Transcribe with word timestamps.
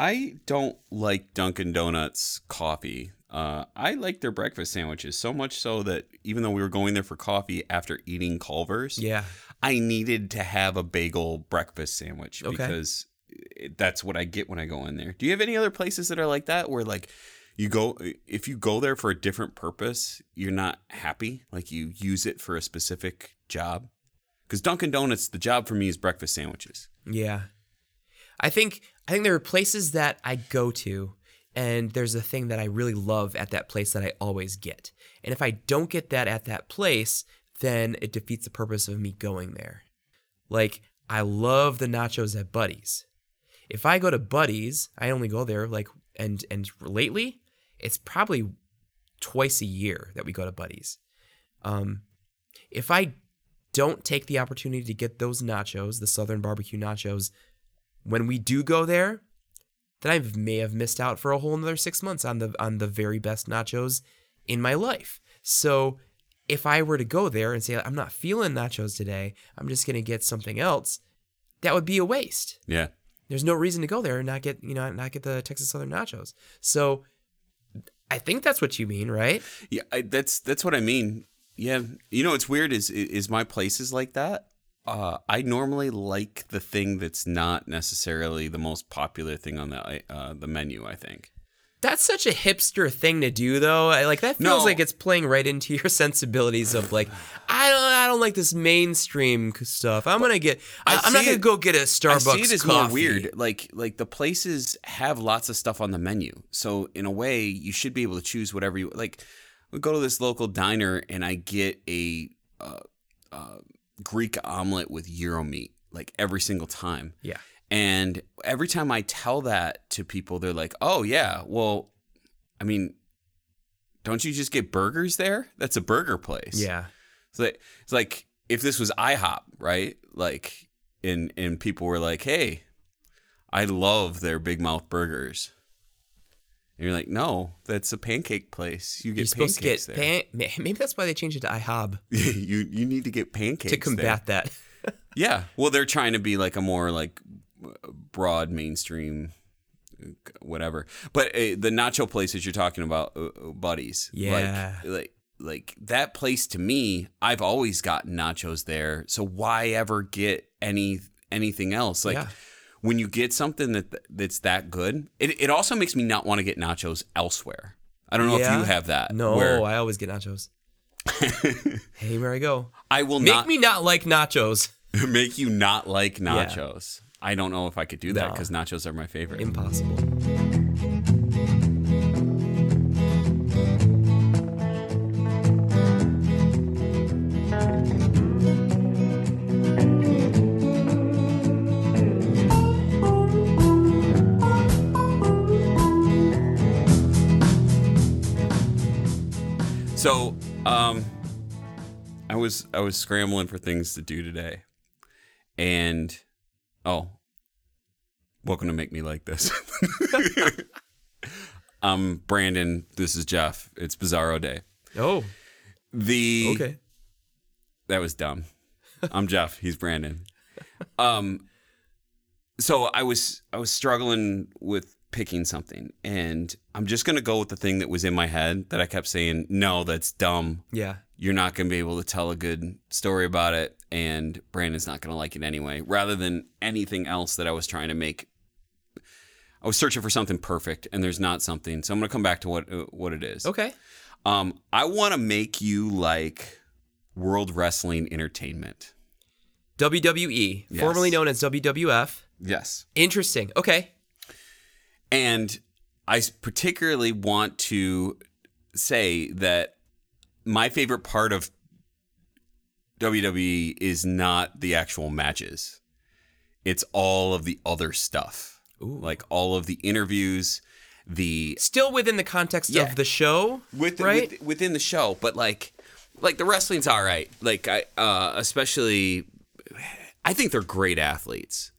I 0.00 0.36
don't 0.46 0.76
like 0.90 1.34
Dunkin' 1.34 1.72
Donuts 1.72 2.40
coffee. 2.48 3.12
Uh, 3.28 3.66
I 3.76 3.94
like 3.94 4.20
their 4.22 4.30
breakfast 4.30 4.72
sandwiches 4.72 5.16
so 5.16 5.32
much 5.32 5.58
so 5.60 5.82
that 5.84 6.06
even 6.24 6.42
though 6.42 6.50
we 6.50 6.62
were 6.62 6.68
going 6.70 6.94
there 6.94 7.02
for 7.02 7.16
coffee 7.16 7.62
after 7.68 8.00
eating 8.06 8.38
Culver's, 8.38 8.98
Yeah. 8.98 9.24
I 9.62 9.78
needed 9.78 10.30
to 10.32 10.42
have 10.42 10.76
a 10.78 10.82
bagel 10.82 11.38
breakfast 11.38 11.98
sandwich 11.98 12.42
Okay. 12.42 12.56
because 12.56 13.06
that's 13.76 14.02
what 14.02 14.16
I 14.16 14.24
get 14.24 14.48
when 14.48 14.58
I 14.58 14.64
go 14.64 14.86
in 14.86 14.96
there. 14.96 15.12
Do 15.12 15.26
you 15.26 15.32
have 15.32 15.42
any 15.42 15.56
other 15.56 15.70
places 15.70 16.08
that 16.08 16.18
are 16.18 16.26
like 16.26 16.46
that 16.46 16.70
where 16.70 16.82
like 16.82 17.08
you 17.56 17.68
go 17.68 17.96
if 18.26 18.48
you 18.48 18.56
go 18.56 18.80
there 18.80 18.96
for 18.96 19.10
a 19.10 19.20
different 19.20 19.54
purpose, 19.54 20.22
you're 20.34 20.50
not 20.50 20.78
happy, 20.88 21.44
like 21.52 21.70
you 21.70 21.92
use 21.94 22.24
it 22.24 22.40
for 22.40 22.56
a 22.56 22.62
specific 22.62 23.36
job? 23.50 23.88
Cuz 24.48 24.62
Dunkin' 24.62 24.90
Donuts 24.90 25.28
the 25.28 25.38
job 25.38 25.68
for 25.68 25.74
me 25.74 25.88
is 25.88 25.98
breakfast 25.98 26.34
sandwiches. 26.34 26.88
Yeah. 27.06 27.42
I 28.40 28.50
think 28.50 28.80
I 29.06 29.12
think 29.12 29.24
there 29.24 29.34
are 29.34 29.40
places 29.40 29.92
that 29.92 30.18
I 30.24 30.36
go 30.36 30.70
to 30.70 31.14
and 31.54 31.90
there's 31.90 32.14
a 32.14 32.22
thing 32.22 32.48
that 32.48 32.58
I 32.58 32.64
really 32.64 32.94
love 32.94 33.36
at 33.36 33.50
that 33.50 33.68
place 33.68 33.92
that 33.92 34.02
I 34.02 34.12
always 34.20 34.56
get. 34.56 34.92
And 35.22 35.32
if 35.32 35.42
I 35.42 35.50
don't 35.50 35.90
get 35.90 36.10
that 36.10 36.28
at 36.28 36.44
that 36.44 36.68
place, 36.68 37.24
then 37.60 37.96
it 38.00 38.12
defeats 38.12 38.44
the 38.44 38.50
purpose 38.50 38.88
of 38.88 39.00
me 39.00 39.12
going 39.12 39.52
there. 39.52 39.82
Like 40.48 40.80
I 41.08 41.20
love 41.20 41.78
the 41.78 41.86
nachos 41.86 42.38
at 42.38 42.52
Buddy's. 42.52 43.04
If 43.68 43.84
I 43.84 43.98
go 43.98 44.10
to 44.10 44.18
Buddy's, 44.18 44.88
I 44.98 45.10
only 45.10 45.28
go 45.28 45.44
there 45.44 45.66
like 45.66 45.88
and 46.16 46.44
and 46.50 46.68
lately, 46.80 47.40
it's 47.78 47.98
probably 47.98 48.48
twice 49.20 49.60
a 49.60 49.66
year 49.66 50.12
that 50.14 50.24
we 50.24 50.32
go 50.32 50.44
to 50.44 50.52
Buddy's. 50.52 50.98
Um 51.62 52.02
if 52.70 52.90
I 52.90 53.14
don't 53.72 54.04
take 54.04 54.26
the 54.26 54.38
opportunity 54.38 54.82
to 54.84 54.94
get 54.94 55.18
those 55.18 55.42
nachos, 55.42 56.00
the 56.00 56.06
Southern 56.06 56.40
barbecue 56.40 56.78
nachos, 56.78 57.30
when 58.02 58.26
we 58.26 58.38
do 58.38 58.62
go 58.62 58.84
there, 58.84 59.22
then 60.00 60.12
I 60.12 60.38
may 60.38 60.56
have 60.56 60.74
missed 60.74 61.00
out 61.00 61.18
for 61.18 61.32
a 61.32 61.38
whole 61.38 61.54
another 61.54 61.76
six 61.76 62.02
months 62.02 62.24
on 62.24 62.38
the 62.38 62.54
on 62.58 62.78
the 62.78 62.86
very 62.86 63.18
best 63.18 63.48
nachos 63.48 64.02
in 64.46 64.60
my 64.60 64.74
life. 64.74 65.20
So 65.42 65.98
if 66.48 66.66
I 66.66 66.82
were 66.82 66.98
to 66.98 67.04
go 67.04 67.28
there 67.28 67.52
and 67.52 67.62
say 67.62 67.80
I'm 67.84 67.94
not 67.94 68.12
feeling 68.12 68.52
nachos 68.52 68.96
today, 68.96 69.34
I'm 69.56 69.68
just 69.68 69.86
gonna 69.86 70.00
get 70.00 70.24
something 70.24 70.58
else, 70.58 71.00
that 71.60 71.74
would 71.74 71.84
be 71.84 71.98
a 71.98 72.04
waste. 72.04 72.58
Yeah. 72.66 72.88
There's 73.28 73.44
no 73.44 73.54
reason 73.54 73.80
to 73.82 73.86
go 73.86 74.02
there 74.02 74.18
and 74.18 74.26
not 74.26 74.42
get 74.42 74.62
you 74.62 74.74
know 74.74 74.90
not 74.90 75.12
get 75.12 75.22
the 75.22 75.42
Texas 75.42 75.70
Southern 75.70 75.90
nachos. 75.90 76.34
So 76.60 77.04
I 78.10 78.18
think 78.18 78.42
that's 78.42 78.60
what 78.60 78.78
you 78.78 78.86
mean, 78.86 79.10
right? 79.10 79.42
Yeah, 79.70 79.82
I, 79.92 80.02
that's 80.02 80.40
that's 80.40 80.64
what 80.64 80.74
I 80.74 80.80
mean. 80.80 81.26
Yeah, 81.56 81.82
you 82.10 82.24
know 82.24 82.30
what's 82.30 82.48
weird 82.48 82.72
is 82.72 82.90
is 82.90 83.28
my 83.30 83.44
places 83.44 83.92
like 83.92 84.14
that. 84.14 84.49
Uh, 84.90 85.18
I 85.28 85.42
normally 85.42 85.90
like 85.90 86.48
the 86.48 86.60
thing 86.60 86.98
that's 86.98 87.26
not 87.26 87.68
necessarily 87.68 88.48
the 88.48 88.58
most 88.58 88.90
popular 88.90 89.36
thing 89.36 89.58
on 89.58 89.70
the 89.70 90.02
uh, 90.12 90.34
the 90.34 90.46
menu. 90.46 90.86
I 90.86 90.94
think. 90.96 91.30
That's 91.82 92.04
such 92.04 92.26
a 92.26 92.30
hipster 92.30 92.92
thing 92.92 93.22
to 93.22 93.30
do, 93.30 93.58
though. 93.58 93.88
I, 93.88 94.04
like 94.04 94.20
that 94.20 94.36
feels 94.36 94.44
No. 94.60 94.64
like 94.64 94.78
it's 94.80 94.92
playing 94.92 95.24
right 95.26 95.46
into 95.46 95.72
your 95.80 95.88
sensibilities 95.88 96.74
of 96.74 96.92
like, 96.92 97.08
I 97.48 97.70
don't, 97.70 97.82
I 97.82 98.06
don't 98.06 98.20
like 98.20 98.34
this 98.34 98.52
mainstream 98.52 99.54
stuff. 99.62 100.06
I'm 100.06 100.20
gonna 100.20 100.38
get, 100.38 100.60
I, 100.86 101.00
I'm 101.02 101.14
not 101.14 101.24
gonna 101.24 101.36
it- 101.36 101.40
go 101.40 101.56
get 101.56 101.74
a 101.74 101.78
Starbucks 101.86 102.28
I 102.28 102.36
see 102.36 102.42
it 102.42 102.52
as 102.52 102.62
coffee. 102.62 102.82
more 102.84 102.92
weird. 102.92 103.30
Like 103.34 103.70
like 103.72 103.96
the 103.96 104.04
places 104.04 104.76
have 104.84 105.18
lots 105.18 105.48
of 105.48 105.56
stuff 105.56 105.80
on 105.80 105.90
the 105.90 105.98
menu, 105.98 106.42
so 106.50 106.90
in 106.94 107.06
a 107.06 107.10
way 107.10 107.44
you 107.46 107.72
should 107.72 107.94
be 107.94 108.02
able 108.02 108.16
to 108.16 108.22
choose 108.22 108.52
whatever 108.52 108.76
you 108.76 108.90
like. 108.94 109.24
We 109.72 109.78
go 109.78 109.92
to 109.92 110.00
this 110.00 110.20
local 110.20 110.48
diner 110.48 111.00
and 111.08 111.24
I 111.24 111.36
get 111.36 111.80
a 111.88 112.28
uh, 112.60 112.80
uh, 113.32 113.58
Greek 114.02 114.36
omelet 114.44 114.90
with 114.90 115.06
gyro 115.08 115.44
meat 115.44 115.74
like 115.92 116.12
every 116.18 116.40
single 116.40 116.66
time. 116.66 117.14
Yeah, 117.22 117.38
And 117.70 118.22
every 118.44 118.68
time 118.68 118.90
I 118.90 119.02
tell 119.02 119.42
that 119.42 119.88
to 119.90 120.04
people, 120.04 120.38
they're 120.38 120.52
like, 120.52 120.74
"Oh 120.80 121.02
yeah, 121.02 121.42
well, 121.46 121.92
I 122.60 122.64
mean, 122.64 122.94
don't 124.04 124.24
you 124.24 124.32
just 124.32 124.52
get 124.52 124.72
burgers 124.72 125.16
there? 125.16 125.48
That's 125.58 125.76
a 125.76 125.80
burger 125.80 126.18
place." 126.18 126.60
yeah, 126.60 126.86
So 127.32 127.44
it's 127.44 127.92
like 127.92 128.26
if 128.48 128.62
this 128.62 128.78
was 128.80 128.90
IHOP, 128.98 129.40
right? 129.58 129.96
Like, 130.12 130.68
and 131.02 131.32
and 131.36 131.58
people 131.58 131.86
were 131.86 131.98
like, 131.98 132.22
"Hey, 132.22 132.62
I 133.52 133.64
love 133.64 134.20
their 134.20 134.38
Big 134.38 134.60
Mouth 134.60 134.88
burgers." 134.88 135.52
And 136.80 136.86
you're 136.88 136.96
like, 136.96 137.08
"No, 137.08 137.52
that's 137.66 137.92
a 137.92 137.98
pancake 137.98 138.50
place. 138.50 139.02
You 139.04 139.10
you're 139.10 139.16
get 139.16 139.28
supposed 139.28 139.56
to 139.56 139.62
get 139.62 139.86
pancakes 139.86 139.86
there. 139.86 139.96
pan- 139.96 140.22
ma- 140.32 140.64
Maybe 140.64 140.78
that's 140.78 140.96
why 140.96 141.04
they 141.04 141.12
changed 141.12 141.36
it 141.36 141.40
to 141.40 141.48
IHOB 141.48 141.98
you 142.10 142.66
you 142.70 142.86
need 142.86 143.04
to 143.04 143.10
get 143.10 143.34
pancakes 143.34 143.70
to 143.72 143.76
combat 143.78 144.24
that. 144.26 144.50
Yeah, 145.14 145.42
well, 145.58 145.70
they're 145.70 145.84
trying 145.84 146.14
to 146.14 146.18
be 146.18 146.36
like 146.38 146.56
a 146.56 146.62
more 146.62 146.90
like 146.90 147.20
broad 148.12 148.48
mainstream 148.50 149.32
whatever. 150.40 150.86
But 151.12 151.28
uh, 151.34 151.56
the 151.58 151.70
nacho 151.70 152.08
places 152.08 152.44
you're 152.46 152.52
talking 152.52 152.84
about, 152.84 153.12
uh, 153.16 153.26
uh, 153.26 153.50
buddies, 153.52 154.10
Yeah. 154.14 154.76
like, 154.82 154.90
like 154.90 155.12
like 155.38 155.74
that 155.82 156.14
place 156.14 156.46
to 156.48 156.58
me, 156.58 157.08
I've 157.20 157.42
always 157.42 157.80
gotten 157.82 158.12
nachos 158.14 158.64
there. 158.66 159.04
So 159.08 159.24
why 159.24 159.68
ever 159.68 160.02
get 160.02 160.46
any 160.62 161.00
anything 161.32 161.74
else? 161.74 162.04
Like 162.04 162.14
Yeah. 162.16 162.28
When 162.80 162.98
you 162.98 163.08
get 163.08 163.32
something 163.32 163.72
that 163.72 163.94
that's 164.10 164.40
that 164.40 164.70
good, 164.70 165.08
it 165.18 165.40
it 165.40 165.50
also 165.50 165.74
makes 165.74 165.94
me 165.96 166.02
not 166.02 166.26
want 166.26 166.38
to 166.38 166.42
get 166.42 166.58
nachos 166.58 167.04
elsewhere. 167.14 167.76
I 168.08 168.16
don't 168.16 168.26
know 168.26 168.38
if 168.38 168.50
you 168.50 168.64
have 168.64 168.86
that. 168.86 169.14
No, 169.14 169.36
where 169.36 169.62
I 169.62 169.76
always 169.76 169.96
get 169.96 170.08
nachos. 170.08 170.48
hey, 171.94 172.18
where 172.18 172.32
I 172.32 172.38
go, 172.38 172.68
I 172.90 173.02
will 173.04 173.20
not 173.20 173.24
make 173.24 173.34
not 173.34 173.46
me 173.46 173.58
not 173.58 173.84
like 173.84 174.04
nachos. 174.04 174.70
make 175.08 175.38
you 175.38 175.48
not 175.48 175.88
like 175.88 176.16
nachos. 176.16 177.00
I 177.22 177.34
don't 177.34 177.50
know 177.50 177.66
if 177.66 177.76
I 177.78 177.84
could 177.84 178.00
do 178.00 178.12
that 178.14 178.28
No. 178.28 178.32
because 178.32 178.50
nachos 178.50 178.86
are 178.86 178.92
my 178.92 179.06
favorite. 179.06 179.40
Impossible. 179.40 180.59
So, 200.00 200.34
um, 200.64 201.04
I 202.30 202.36
was 202.36 202.66
I 202.72 202.80
was 202.80 202.96
scrambling 202.96 203.48
for 203.48 203.58
things 203.58 203.92
to 203.96 204.00
do 204.00 204.22
today, 204.22 204.62
and 205.58 206.18
oh, 206.86 207.10
welcome 208.42 208.68
to 208.68 208.72
make 208.72 208.92
me 208.92 209.02
like 209.02 209.26
this. 209.26 209.52
I'm 211.82 212.16
Brandon. 212.26 212.86
This 212.96 213.14
is 213.14 213.26
Jeff. 213.26 213.68
It's 213.76 213.94
Bizarro 213.94 214.40
Day. 214.40 214.60
Oh, 214.96 215.22
The 215.92 216.52
okay. 216.54 216.78
that 217.88 217.98
was 217.98 218.14
dumb. 218.14 218.44
I'm 219.12 219.26
Jeff. 219.26 219.58
He's 219.58 219.76
Brandon. 219.76 220.22
Um, 220.98 221.46
so 222.58 222.84
I 222.94 223.02
was 223.02 223.42
I 223.52 223.58
was 223.58 223.70
struggling 223.70 224.48
with 224.60 224.96
picking 225.10 225.44
something, 225.44 225.92
and 226.04 226.54
I'm 226.74 226.86
just 226.86 227.04
gonna 227.04 227.20
go 227.20 227.38
with 227.38 227.48
the 227.48 227.56
thing 227.56 227.78
that 227.80 227.88
was 227.88 228.04
in 228.04 228.14
my 228.14 228.26
head 228.26 228.70
that 228.70 228.80
I 228.80 228.86
kept 228.86 229.06
saying, 229.08 229.46
no, 229.48 229.84
that's 229.84 230.12
dumb. 230.12 230.62
Yeah. 230.72 230.96
You're 231.16 231.34
not 231.34 231.54
gonna 231.54 231.68
be 231.68 231.78
able 231.78 231.98
to 231.98 232.04
tell 232.04 232.30
a 232.30 232.36
good 232.36 232.78
story 232.90 233.24
about 233.26 233.54
it, 233.54 233.76
and 233.90 234.40
Brandon's 234.52 234.86
not 234.86 235.00
gonna 235.00 235.16
like 235.16 235.36
it 235.36 235.42
anyway. 235.42 235.80
Rather 235.80 236.14
than 236.16 236.46
anything 236.62 237.06
else 237.06 237.36
that 237.36 237.46
I 237.46 237.50
was 237.52 237.66
trying 237.66 237.88
to 237.88 237.94
make. 237.94 238.28
I 239.62 239.66
was 239.66 239.76
searching 239.76 240.00
for 240.00 240.08
something 240.08 240.38
perfect, 240.38 240.88
and 240.92 241.02
there's 241.04 241.20
not 241.20 241.42
something. 241.42 241.82
So 241.82 241.92
I'm 241.92 242.00
gonna 242.00 242.08
come 242.08 242.22
back 242.22 242.40
to 242.42 242.48
what 242.48 242.72
uh, 242.72 242.84
what 242.90 243.12
it 243.12 243.22
is. 243.22 243.44
Okay. 243.44 243.74
Um, 244.24 244.58
I 244.72 244.84
want 244.84 245.12
to 245.12 245.18
make 245.18 245.60
you 245.60 245.88
like 245.90 246.58
World 247.14 247.54
Wrestling 247.54 248.08
Entertainment. 248.12 248.94
WWE, 249.78 250.66
Yes. 250.70 250.80
formerly 250.80 251.10
known 251.10 251.26
as 251.28 251.40
WWF. 251.40 252.20
Yes. 252.38 252.86
Interesting. 252.94 253.50
Okay. 253.56 253.92
And 255.12 255.58
I 256.06 256.22
particularly 256.42 257.12
want 257.12 257.58
to 257.58 258.18
say 258.74 259.30
that 259.32 259.76
my 260.44 260.68
favorite 260.68 261.00
part 261.04 261.32
of 261.32 261.50
WWE 263.00 263.76
is 263.80 264.04
not 264.04 264.60
the 264.60 264.74
actual 264.74 265.10
matches. 265.10 265.80
It's 266.64 266.84
all 266.92 267.32
of 267.34 267.44
the 267.44 267.58
other 267.64 267.92
stuff. 267.92 268.60
Ooh. 268.82 268.98
Like 269.00 269.22
all 269.30 269.56
of 269.56 269.66
the 269.66 269.74
interviews, 269.82 270.60
the 271.06 271.56
Still 271.60 271.92
within 271.92 272.16
the 272.16 272.24
context 272.24 272.70
Yeah. 272.70 272.82
of 272.82 272.96
the 272.96 273.04
show, 273.04 273.62
with 273.76 273.96
the, 273.98 274.04
right? 274.04 274.30
with- 274.30 274.42
within 274.42 274.72
the 274.74 274.78
show, 274.78 275.16
but 275.20 275.36
like 275.36 275.72
like 276.20 276.36
the 276.36 276.44
wrestling's 276.44 276.86
all 276.86 277.02
right. 277.02 277.30
Like 277.40 277.66
I 277.68 277.84
uh 277.96 278.34
especially 278.36 279.24
I 280.24 280.34
think 280.34 280.52
they're 280.52 280.60
great 280.62 280.98
athletes. 280.98 281.72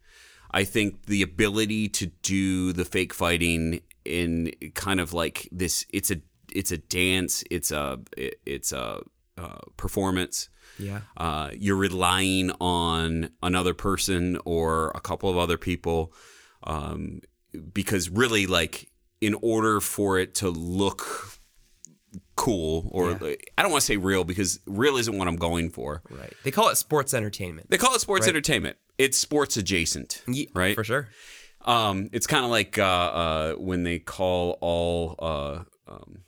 I 0.52 0.64
think 0.64 1.06
the 1.06 1.22
ability 1.22 1.90
to 1.90 2.08
do 2.08 2.74
the 2.74 2.86
fake 2.86 3.14
fighting 3.14 3.82
in 4.04 4.52
kind 4.74 5.00
of 5.00 5.14
like 5.14 5.48
this 5.52 5.86
it's 5.90 6.12
a 6.12 6.18
it's 6.54 6.72
a 6.72 6.78
dance, 6.78 7.44
it's 7.50 7.72
a 7.72 8.00
it's 8.18 8.72
a 8.72 9.02
uh, 9.38 9.60
performance. 9.78 10.50
yeah. 10.78 11.02
Uh, 11.18 11.50
you're 11.54 11.78
relying 11.78 12.52
on 12.60 13.30
another 13.42 13.74
person 13.74 14.38
or 14.46 14.92
a 14.94 15.00
couple 15.00 15.30
of 15.30 15.38
other 15.38 15.58
people. 15.58 16.14
Um, 16.64 17.22
because 17.74 18.10
really 18.10 18.48
like 18.48 18.92
in 19.20 19.36
order 19.42 19.80
for 19.80 20.20
it 20.20 20.36
to 20.36 20.50
look 20.50 21.40
cool 22.36 22.90
or 22.92 23.12
I 23.58 23.62
don't 23.62 23.72
want 23.72 23.82
to 23.82 23.86
say 23.86 23.98
real 23.98 24.24
because 24.24 24.60
real 24.66 24.98
isn't 24.98 25.18
what 25.18 25.28
I'm 25.28 25.36
going 25.38 25.70
for. 25.70 26.02
Right. 26.10 26.34
They 26.44 26.52
call 26.52 26.70
it 26.70 26.76
sports 26.76 27.14
entertainment. 27.14 27.70
They 27.70 27.78
call 27.78 27.94
it 27.96 28.02
sports 28.02 28.28
entertainment. 28.28 28.78
It's 28.98 29.18
sports 29.18 29.58
adjacent, 29.58 30.22
Ye- 30.28 30.50
right? 30.54 30.76
For 30.76 30.84
sure. 30.84 31.08
Um, 31.64 32.10
it's 32.12 32.28
kind 32.28 32.44
of 32.44 32.52
like 32.52 32.78
uh, 32.78 32.84
uh, 32.84 33.54
when 33.54 33.84
they 33.84 34.00
call 34.00 34.58
all 34.62 35.16
uh, 35.20 35.64
um, 35.88 36.24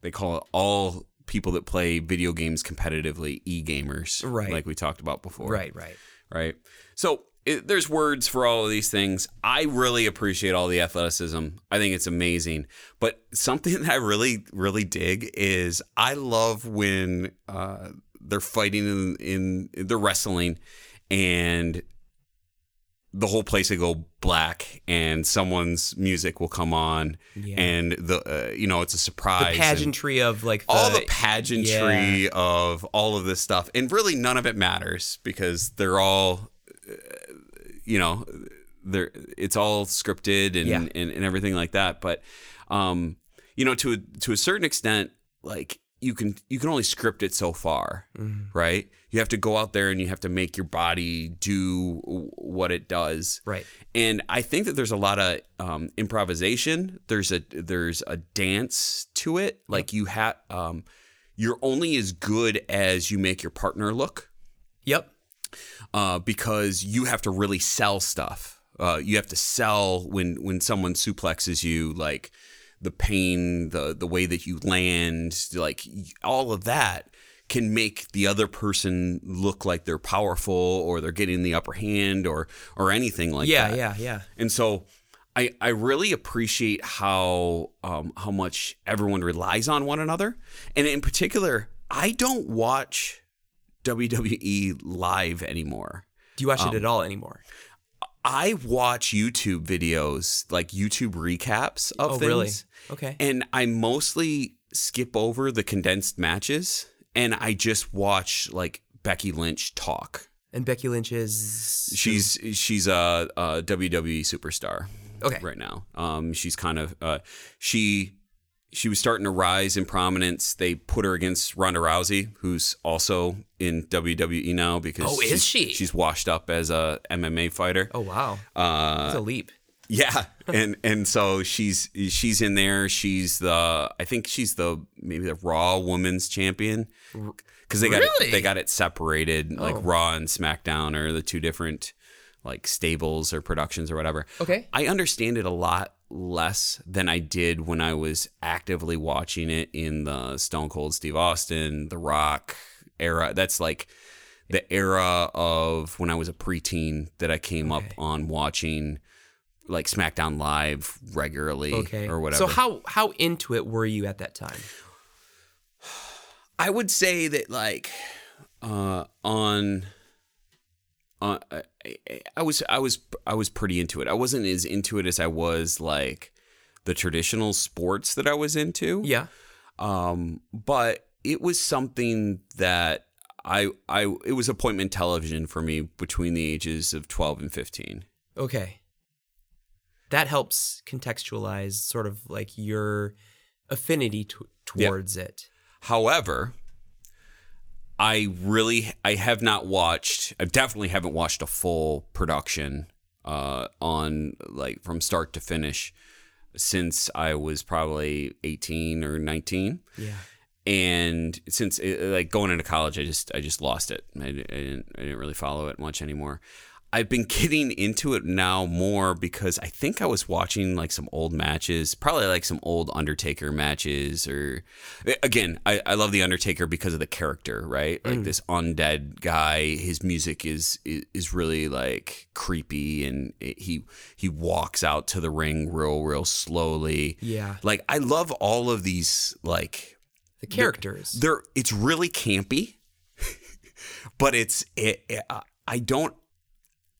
they 0.00 0.10
call 0.10 0.38
it 0.38 0.42
all 0.52 1.06
people 1.26 1.52
that 1.52 1.66
play 1.66 1.98
video 2.00 2.32
games 2.32 2.62
competitively 2.62 3.40
e-gamers, 3.44 4.22
Right. 4.28 4.50
Like 4.50 4.66
we 4.66 4.74
talked 4.74 5.00
about 5.00 5.22
before, 5.22 5.48
Right, 5.50 5.74
right. 5.76 5.96
right? 6.32 6.56
So 6.96 7.22
it, 7.46 7.66
there's 7.68 7.88
words 7.88 8.28
for 8.28 8.46
all 8.46 8.64
of 8.64 8.70
these 8.70 8.90
things. 8.90 9.26
I 9.42 9.62
really 9.62 10.06
appreciate 10.06 10.52
all 10.52 10.68
the 10.68 10.80
athleticism. 10.80 11.48
I 11.70 11.78
think 11.78 11.94
it's 11.94 12.06
amazing. 12.06 12.66
But 12.98 13.22
something 13.32 13.72
that 13.82 13.90
I 13.90 13.94
really, 13.96 14.44
really 14.52 14.84
dig 14.84 15.30
is 15.34 15.82
I 15.96 16.14
love 16.14 16.66
when 16.66 17.32
uh, 17.48 17.88
they're 18.20 18.40
fighting 18.40 19.16
in, 19.18 19.68
in 19.74 19.86
the 19.86 19.96
wrestling 19.96 20.58
and 21.10 21.82
the 23.12 23.26
whole 23.26 23.42
place 23.42 23.70
will 23.70 23.76
go 23.78 24.04
black 24.20 24.82
and 24.86 25.26
someone's 25.26 25.96
music 25.96 26.38
will 26.38 26.46
come 26.48 26.72
on 26.72 27.16
Yeah. 27.34 27.60
and 27.60 27.92
the 27.98 28.20
uh, 28.50 28.52
you 28.52 28.68
know 28.68 28.82
it's 28.82 28.94
a 28.94 28.98
surprise 28.98 29.48
and- 29.48 29.56
Pageantry 29.58 30.20
of 30.20 30.44
like 30.44 30.64
the, 30.66 30.72
all 30.72 30.90
the 30.90 31.04
pageantry 31.08 32.28
of 32.28 32.84
all 32.92 33.16
of 33.16 33.24
this 33.24 33.40
stuff 33.40 33.68
and 33.74 33.90
really 33.90 34.14
none 34.14 34.36
of 34.36 34.46
it 34.46 34.54
matters 34.54 35.18
because 35.24 35.70
they're 35.70 35.98
all 35.98 36.52
you 37.90 37.98
know 37.98 38.24
they're 38.84 39.10
it's 39.36 39.56
all 39.56 39.84
scripted 39.84 40.56
and, 40.58 40.66
Yeah. 40.68 40.76
and 40.94 41.10
and 41.16 41.24
everything 41.24 41.54
like 41.54 41.72
that 41.72 42.00
but 42.00 42.22
um 42.68 43.16
you 43.56 43.64
know 43.66 43.74
to 43.74 43.92
a, 43.94 43.96
to 44.20 44.32
a 44.32 44.36
certain 44.36 44.64
extent 44.64 45.10
like 45.42 45.78
you 46.00 46.14
can 46.14 46.34
you 46.48 46.58
can 46.58 46.70
only 46.70 46.82
script 46.82 47.22
it 47.22 47.34
so 47.34 47.52
far 47.52 48.06
Mm-hmm. 48.16 48.56
right 48.58 48.88
you 49.10 49.18
have 49.18 49.28
to 49.30 49.36
go 49.36 49.56
out 49.56 49.72
there 49.72 49.90
and 49.90 50.00
you 50.00 50.06
have 50.08 50.20
to 50.20 50.28
make 50.28 50.56
your 50.56 50.64
body 50.64 51.28
do 51.28 52.00
what 52.36 52.70
it 52.70 52.88
does 52.88 53.40
Right. 53.44 53.66
and 53.94 54.22
I 54.28 54.40
think 54.42 54.66
that 54.66 54.76
there's 54.76 54.92
a 54.92 54.96
lot 55.08 55.18
of 55.18 55.40
um, 55.58 55.90
improvisation. 55.96 57.00
There's 57.08 57.32
a 57.32 57.40
there's 57.50 58.02
a 58.06 58.16
dance 58.18 59.08
to 59.14 59.38
it. 59.38 59.60
Like 59.68 59.92
you 59.92 60.04
have, 60.06 60.36
um, 60.48 60.84
you're 61.36 61.58
only 61.60 61.96
as 61.96 62.12
good 62.12 62.60
as 62.68 63.10
you 63.10 63.18
make 63.18 63.42
your 63.42 63.50
partner 63.50 63.92
look, 63.92 64.30
Yep. 64.84 65.10
Uh, 65.94 66.18
because 66.18 66.84
you 66.84 67.04
have 67.06 67.22
to 67.22 67.30
really 67.30 67.58
sell 67.58 68.00
stuff. 68.00 68.60
Uh, 68.78 69.00
you 69.02 69.16
have 69.16 69.26
to 69.26 69.36
sell 69.36 70.08
when 70.08 70.36
when 70.42 70.60
someone 70.60 70.94
suplexes 70.94 71.62
you, 71.62 71.92
like 71.92 72.30
the 72.80 72.90
pain, 72.90 73.70
the 73.70 73.94
the 73.94 74.06
way 74.06 74.26
that 74.26 74.46
you 74.46 74.58
land, 74.62 75.48
like 75.54 75.82
all 76.24 76.52
of 76.52 76.64
that 76.64 77.10
can 77.48 77.74
make 77.74 78.10
the 78.12 78.26
other 78.28 78.46
person 78.46 79.20
look 79.24 79.64
like 79.64 79.84
they're 79.84 79.98
powerful 79.98 80.54
or 80.54 81.00
they're 81.00 81.10
getting 81.12 81.42
the 81.42 81.52
upper 81.52 81.72
hand 81.72 82.26
or 82.26 82.46
or 82.76 82.90
anything 82.90 83.32
like 83.32 83.48
Yeah, 83.48 83.68
that. 83.68 83.76
yeah, 83.76 83.94
yeah. 83.98 84.02
Yeah. 84.02 84.20
And 84.38 84.50
so 84.52 84.86
I, 85.36 85.50
I 85.60 85.68
really 85.68 86.12
appreciate 86.12 86.84
how 86.84 87.70
um, 87.84 88.12
how 88.16 88.30
much 88.30 88.78
everyone 88.86 89.20
relies 89.22 89.68
on 89.68 89.84
one 89.84 90.00
another. 90.00 90.36
And 90.74 90.86
in 90.86 91.00
particular, 91.00 91.68
I 91.90 92.12
don't 92.12 92.48
watch 92.48 93.20
WWE 93.84 94.80
live 94.82 95.42
anymore. 95.42 96.04
Do 96.36 96.42
you 96.44 96.48
watch 96.48 96.60
Um, 96.60 96.68
it 96.74 96.76
at 96.78 96.84
all 96.84 97.02
anymore? 97.02 97.42
I 98.24 98.54
watch 98.64 99.08
YouTube 99.12 99.64
videos, 99.64 100.50
like 100.52 100.68
YouTube 100.68 101.12
recaps 101.12 101.90
of 101.98 102.12
Oh, 102.12 102.18
things. 102.18 102.22
really? 102.28 102.50
Okay. 102.90 103.16
And 103.18 103.44
I 103.52 103.66
mostly 103.66 104.56
skip 104.72 105.16
over 105.16 105.50
the 105.50 105.62
condensed 105.62 106.18
matches 106.18 106.86
and 107.14 107.34
I 107.34 107.54
just 107.54 107.92
watch 107.92 108.50
like 108.52 108.82
Becky 109.02 109.32
Lynch 109.32 109.74
talk. 109.74 110.28
And 110.52 110.64
Becky 110.64 110.88
Lynch 110.88 111.12
is 111.12 111.92
She's 111.94 112.36
she's 112.52 112.86
a, 112.88 113.28
a 113.36 113.62
WWE 113.62 114.20
superstar. 114.20 114.86
Okay. 115.22 115.38
right 115.42 115.58
now. 115.58 115.84
Um, 115.94 116.32
she's 116.32 116.56
kind 116.56 116.78
of 116.78 116.94
uh, 117.02 117.18
she 117.58 118.14
she 118.72 118.88
was 118.88 118.98
starting 118.98 119.24
to 119.24 119.30
rise 119.30 119.76
in 119.76 119.84
prominence. 119.84 120.54
They 120.54 120.74
put 120.76 121.04
her 121.04 121.14
against 121.14 121.56
Ronda 121.56 121.80
Rousey, 121.80 122.28
who's 122.38 122.76
also 122.84 123.36
in 123.58 123.84
WWE 123.84 124.54
now 124.54 124.78
because 124.78 125.06
Oh, 125.08 125.20
is 125.20 125.44
she? 125.44 125.72
She's 125.72 125.92
washed 125.92 126.28
up 126.28 126.48
as 126.50 126.70
a 126.70 127.00
MMA 127.10 127.52
fighter. 127.52 127.90
Oh 127.94 128.00
wow. 128.00 128.38
Uh, 128.54 129.04
That's 129.04 129.14
a 129.16 129.20
leap. 129.20 129.50
yeah, 129.88 130.26
and 130.46 130.76
and 130.84 131.08
so 131.08 131.42
she's 131.42 131.90
she's 132.08 132.40
in 132.40 132.54
there. 132.54 132.88
She's 132.88 133.40
the 133.40 133.92
I 133.98 134.04
think 134.04 134.26
she's 134.28 134.54
the 134.54 134.84
maybe 135.00 135.24
the 135.24 135.34
Raw 135.36 135.78
Women's 135.78 136.28
Champion 136.28 136.86
because 137.12 137.80
they 137.80 137.88
got 137.88 137.98
Really? 138.00 138.28
it, 138.28 138.30
they 138.30 138.40
got 138.40 138.56
it 138.56 138.68
separated 138.70 139.50
like 139.58 139.74
Oh. 139.76 139.80
Raw 139.80 140.14
and 140.14 140.28
SmackDown 140.28 140.94
are 140.96 141.12
the 141.12 141.22
two 141.22 141.40
different 141.40 141.92
like 142.44 142.66
stables 142.66 143.32
or 143.32 143.42
productions 143.42 143.90
or 143.90 143.96
whatever. 143.96 144.26
Okay. 144.40 144.68
I 144.72 144.86
understand 144.86 145.36
it 145.38 145.44
a 145.44 145.50
lot 145.50 145.92
less 146.10 146.82
than 146.86 147.08
I 147.08 147.18
did 147.20 147.66
when 147.66 147.80
I 147.80 147.94
was 147.94 148.28
actively 148.42 148.96
watching 148.96 149.48
it 149.48 149.70
in 149.72 150.04
the 150.04 150.36
Stone 150.38 150.68
Cold 150.68 150.94
Steve 150.94 151.16
Austin, 151.16 151.88
The 151.88 151.98
Rock 151.98 152.56
era. 152.98 153.32
That's 153.34 153.60
like 153.60 153.86
the 154.48 154.70
era 154.72 155.30
of 155.32 155.98
when 156.00 156.10
I 156.10 156.16
was 156.16 156.28
a 156.28 156.32
preteen 156.32 157.08
that 157.18 157.30
I 157.30 157.38
came 157.38 157.70
up 157.70 157.84
on 157.96 158.26
watching 158.26 158.98
like 159.68 159.86
SmackDown 159.86 160.36
Live 160.36 160.98
regularly 161.14 161.72
Okay. 161.72 162.08
or 162.08 162.18
whatever. 162.18 162.38
So 162.38 162.46
how 162.48 162.82
how 162.86 163.10
into 163.12 163.54
it 163.54 163.64
were 163.66 163.86
you 163.86 164.06
at 164.06 164.18
that 164.18 164.34
time? 164.34 164.58
I 166.58 166.68
would 166.70 166.90
say 166.90 167.28
that 167.28 167.48
like 167.50 167.90
uh, 168.62 169.04
on 169.24 169.86
uh, 171.22 171.38
I, 171.50 172.20
I- 172.36 172.42
was 172.42 172.62
I 172.68 172.78
was 172.78 172.98
I 173.26 173.34
was 173.34 173.48
pretty 173.48 173.80
into 173.80 174.00
it. 174.00 174.08
I 174.08 174.12
wasn't 174.14 174.46
as 174.46 174.64
into 174.64 174.98
it 174.98 175.06
as 175.06 175.18
I 175.20 175.26
was 175.26 175.80
like 175.80 176.32
the 176.84 176.94
traditional 176.94 177.52
sports 177.52 178.14
that 178.14 178.26
I 178.26 178.34
was 178.34 178.56
into. 178.56 179.02
Yeah. 179.04 179.26
Um, 179.78 180.40
but 180.52 181.06
it 181.24 181.40
was 181.40 181.60
something 181.60 182.40
that 182.56 183.06
I 183.44 183.68
I 183.88 184.14
it 184.24 184.32
was 184.32 184.48
appointment 184.48 184.92
television 184.92 185.46
for 185.46 185.62
me 185.62 185.80
between 185.82 186.34
the 186.34 186.46
ages 186.52 186.92
of 186.94 187.08
12 187.08 187.40
and 187.40 187.52
15. 187.52 188.04
Okay. 188.36 188.80
That 190.10 190.26
helps 190.26 190.82
contextualize 190.86 191.74
sort 191.74 192.06
of 192.06 192.28
like 192.28 192.50
your 192.58 193.14
affinity 193.68 194.24
to, 194.24 194.48
towards 194.66 195.16
it. 195.16 195.48
However, 195.82 196.54
I 198.00 198.28
really 198.40 198.94
I 199.04 199.14
have 199.14 199.42
not 199.42 199.66
watched. 199.66 200.32
I 200.40 200.46
definitely 200.46 200.88
haven't 200.88 201.12
watched 201.12 201.42
a 201.42 201.46
full 201.46 202.08
production 202.14 202.86
uh, 203.26 203.68
on 203.82 204.32
like 204.48 204.82
from 204.82 205.02
start 205.02 205.34
to 205.34 205.40
finish 205.40 205.92
since 206.56 207.10
I 207.14 207.34
was 207.34 207.62
probably 207.62 208.32
eighteen 208.42 209.04
or 209.04 209.18
nineteen. 209.18 209.80
Yeah. 209.98 210.14
And 210.66 211.38
since 211.46 211.78
uh, 211.78 212.10
like 212.14 212.30
going 212.30 212.50
into 212.50 212.64
college, 212.64 212.98
I 212.98 213.04
just 213.04 213.30
I 213.34 213.40
just 213.40 213.60
lost 213.60 213.90
it. 213.90 214.06
I, 214.18 214.28
I 214.28 214.32
didn't 214.32 214.86
I 214.96 215.02
didn't 215.02 215.18
really 215.18 215.34
follow 215.34 215.68
it 215.68 215.78
much 215.78 216.00
anymore. 216.00 216.40
I've 216.92 217.08
been 217.08 217.24
getting 217.24 217.70
into 217.70 218.14
it 218.14 218.24
now 218.24 218.66
more 218.66 219.14
because 219.14 219.58
I 219.60 219.66
think 219.66 220.02
I 220.02 220.06
was 220.06 220.28
watching 220.28 220.74
like 220.74 220.90
some 220.90 221.08
old 221.12 221.32
matches, 221.32 221.94
probably 221.94 222.26
like 222.26 222.44
some 222.44 222.58
old 222.62 222.90
Undertaker 222.94 223.52
matches, 223.52 224.26
or 224.26 224.64
again, 225.22 225.60
I, 225.64 225.80
I 225.86 225.94
love 225.94 226.10
the 226.10 226.22
Undertaker 226.22 226.66
because 226.66 226.92
of 226.92 227.00
the 227.00 227.06
character, 227.06 227.64
right? 227.66 228.04
Like 228.04 228.18
mm. 228.18 228.24
this 228.24 228.40
undead 228.48 229.20
guy. 229.20 229.76
His 229.76 230.02
music 230.02 230.44
is 230.44 230.78
is, 230.84 231.04
is 231.14 231.32
really 231.32 231.68
like 231.68 232.28
creepy, 232.34 233.06
and 233.06 233.32
it, 233.40 233.60
he 233.60 233.84
he 234.16 234.28
walks 234.28 234.82
out 234.82 235.06
to 235.08 235.20
the 235.20 235.30
ring 235.30 235.72
real 235.72 236.02
real 236.02 236.24
slowly. 236.24 237.18
Yeah. 237.20 237.56
Like 237.62 237.84
I 237.88 237.98
love 237.98 238.32
all 238.32 238.70
of 238.70 238.82
these 238.82 239.36
like 239.42 239.96
The 240.40 240.46
characters. 240.46 241.12
they're 241.12 241.42
it's 241.54 241.72
really 241.72 242.08
campy 242.08 242.76
but 244.18 244.34
it's 244.34 244.64
it, 244.76 245.04
it, 245.08 245.22
i 245.66 245.78
don't 245.78 246.14